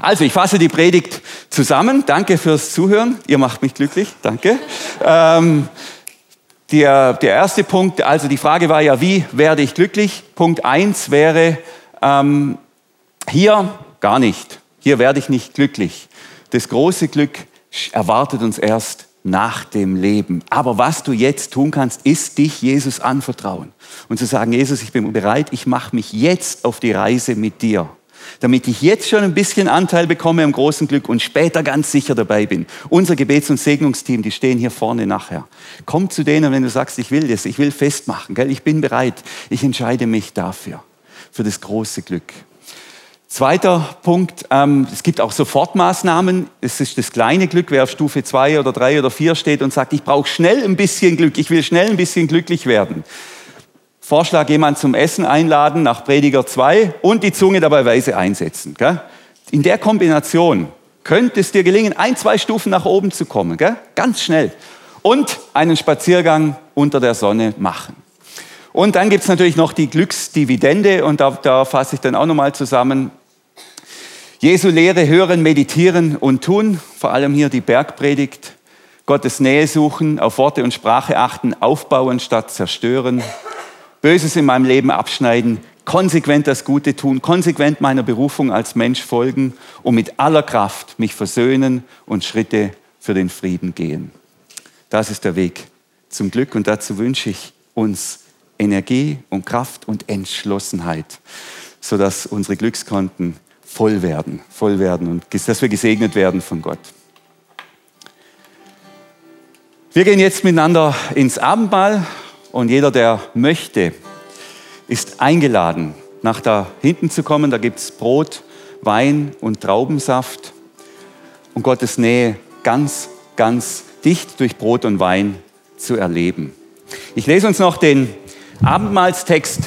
[0.00, 2.04] Also, ich fasse die Predigt zusammen.
[2.06, 3.18] Danke fürs Zuhören.
[3.26, 4.08] Ihr macht mich glücklich.
[4.22, 4.58] Danke.
[5.04, 5.68] Ähm,
[6.72, 10.22] der, der erste Punkt, also die Frage war ja, wie werde ich glücklich?
[10.34, 11.58] Punkt eins wäre,
[12.00, 12.56] ähm,
[13.28, 14.60] hier gar nicht.
[14.80, 16.08] Hier werde ich nicht glücklich.
[16.50, 17.46] Das große Glück
[17.92, 20.42] erwartet uns erst nach dem Leben.
[20.50, 23.72] Aber was du jetzt tun kannst, ist dich Jesus anvertrauen
[24.08, 27.62] und zu sagen, Jesus, ich bin bereit, ich mache mich jetzt auf die Reise mit
[27.62, 27.88] dir,
[28.40, 32.14] damit ich jetzt schon ein bisschen Anteil bekomme am großen Glück und später ganz sicher
[32.14, 32.66] dabei bin.
[32.90, 35.48] Unser Gebets- und Segnungsteam, die stehen hier vorne nachher.
[35.86, 38.50] Komm zu denen, wenn du sagst, ich will das, ich will festmachen, gell?
[38.50, 40.84] ich bin bereit, ich entscheide mich dafür,
[41.32, 42.32] für das große Glück.
[43.34, 46.46] Zweiter Punkt, ähm, es gibt auch Sofortmaßnahmen.
[46.60, 49.72] Es ist das kleine Glück, wer auf Stufe 2 oder 3 oder 4 steht und
[49.72, 53.02] sagt, ich brauche schnell ein bisschen Glück, ich will schnell ein bisschen glücklich werden.
[53.98, 58.76] Vorschlag, jemand zum Essen einladen nach Prediger 2 und die Zunge dabei weise einsetzen.
[58.78, 59.00] Gell?
[59.50, 60.68] In der Kombination
[61.02, 63.74] könnte es dir gelingen, ein, zwei Stufen nach oben zu kommen, gell?
[63.96, 64.52] ganz schnell.
[65.02, 67.96] Und einen Spaziergang unter der Sonne machen.
[68.72, 72.26] Und dann gibt es natürlich noch die Glücksdividende und da, da fasse ich dann auch
[72.26, 73.10] nochmal zusammen.
[74.44, 78.52] Jesu Lehre hören, meditieren und tun, vor allem hier die Bergpredigt,
[79.06, 83.22] Gottes Nähe suchen, auf Worte und Sprache achten, aufbauen statt zerstören,
[84.02, 89.54] Böses in meinem Leben abschneiden, konsequent das Gute tun, konsequent meiner Berufung als Mensch folgen
[89.82, 94.10] und mit aller Kraft mich versöhnen und Schritte für den Frieden gehen.
[94.90, 95.68] Das ist der Weg
[96.10, 98.24] zum Glück und dazu wünsche ich uns
[98.58, 101.18] Energie und Kraft und Entschlossenheit,
[101.80, 103.36] sodass unsere Glückskonten
[103.74, 106.78] voll werden, voll werden und dass wir gesegnet werden von Gott.
[109.92, 112.06] Wir gehen jetzt miteinander ins Abendmahl
[112.52, 113.92] und jeder, der möchte,
[114.86, 117.50] ist eingeladen, nach da hinten zu kommen.
[117.50, 118.44] Da gibt es Brot,
[118.82, 120.52] Wein und Traubensaft
[121.54, 125.34] und Gottes Nähe ganz, ganz dicht durch Brot und Wein
[125.76, 126.52] zu erleben.
[127.16, 128.14] Ich lese uns noch den
[128.62, 129.62] Abendmahlstext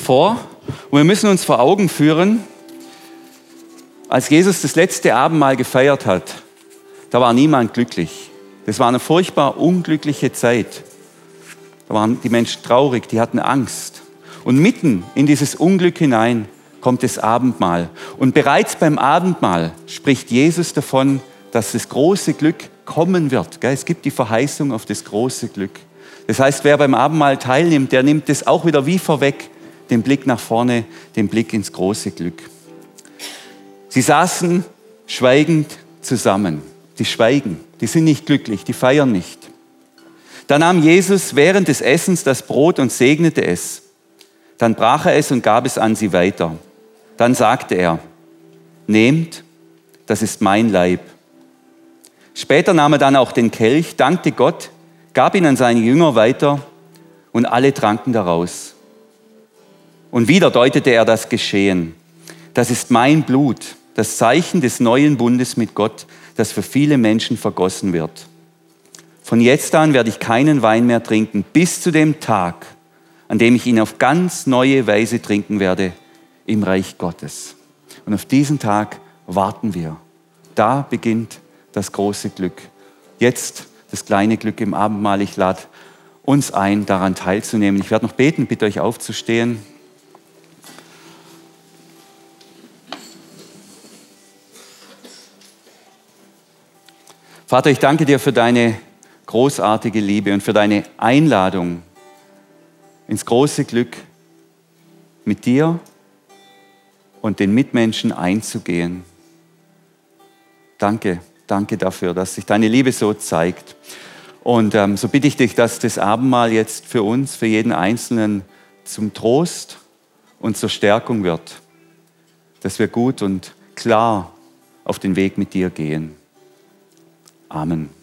[0.00, 0.38] vor
[0.90, 2.44] und wir müssen uns vor Augen führen,
[4.08, 6.42] als Jesus das letzte Abendmahl gefeiert hat,
[7.10, 8.30] da war niemand glücklich.
[8.66, 10.82] Das war eine furchtbar unglückliche Zeit.
[11.88, 14.02] Da waren die Menschen traurig, die hatten Angst.
[14.44, 16.48] Und mitten in dieses Unglück hinein
[16.80, 17.90] kommt das Abendmahl.
[18.18, 23.62] Und bereits beim Abendmahl spricht Jesus davon, dass das große Glück kommen wird.
[23.62, 25.78] Es gibt die Verheißung auf das große Glück.
[26.26, 29.50] Das heißt, wer beim Abendmahl teilnimmt, der nimmt es auch wieder wie vorweg,
[29.90, 30.84] den Blick nach vorne,
[31.16, 32.42] den Blick ins große Glück.
[33.88, 34.64] Sie saßen
[35.06, 36.62] schweigend zusammen.
[36.98, 39.38] Die schweigen, die sind nicht glücklich, die feiern nicht.
[40.48, 43.82] Da nahm Jesus während des Essens das Brot und segnete es.
[44.56, 46.56] Dann brach er es und gab es an sie weiter.
[47.16, 47.98] Dann sagte er,
[48.86, 49.44] nehmt,
[50.06, 51.00] das ist mein Leib.
[52.34, 54.70] Später nahm er dann auch den Kelch, dankte Gott,
[55.12, 56.60] gab ihn an seine Jünger weiter
[57.32, 58.74] und alle tranken daraus.
[60.10, 61.94] Und wieder deutete er das Geschehen.
[62.54, 67.36] Das ist mein Blut, das Zeichen des neuen Bundes mit Gott, das für viele Menschen
[67.36, 68.28] vergossen wird.
[69.24, 72.64] Von jetzt an werde ich keinen Wein mehr trinken, bis zu dem Tag,
[73.26, 75.92] an dem ich ihn auf ganz neue Weise trinken werde
[76.46, 77.56] im Reich Gottes.
[78.06, 79.96] Und auf diesen Tag warten wir.
[80.54, 81.40] Da beginnt
[81.72, 82.62] das große Glück.
[83.18, 85.22] Jetzt das kleine Glück im Abendmahl.
[85.22, 85.62] Ich lade
[86.22, 87.80] uns ein, daran teilzunehmen.
[87.80, 89.60] Ich werde noch beten, bitte euch aufzustehen.
[97.48, 98.78] Vater, ich danke dir für deine
[99.24, 101.82] großartige Liebe und für deine Einladung
[103.06, 103.96] ins große Glück
[105.24, 105.80] mit dir
[107.22, 109.02] und den Mitmenschen einzugehen.
[110.76, 113.76] Danke, danke dafür, dass sich deine Liebe so zeigt.
[114.44, 118.42] Und ähm, so bitte ich dich, dass das Abendmahl jetzt für uns, für jeden Einzelnen
[118.84, 119.78] zum Trost
[120.38, 121.62] und zur Stärkung wird,
[122.60, 124.34] dass wir gut und klar
[124.84, 126.17] auf den Weg mit dir gehen.
[127.50, 127.97] Amen.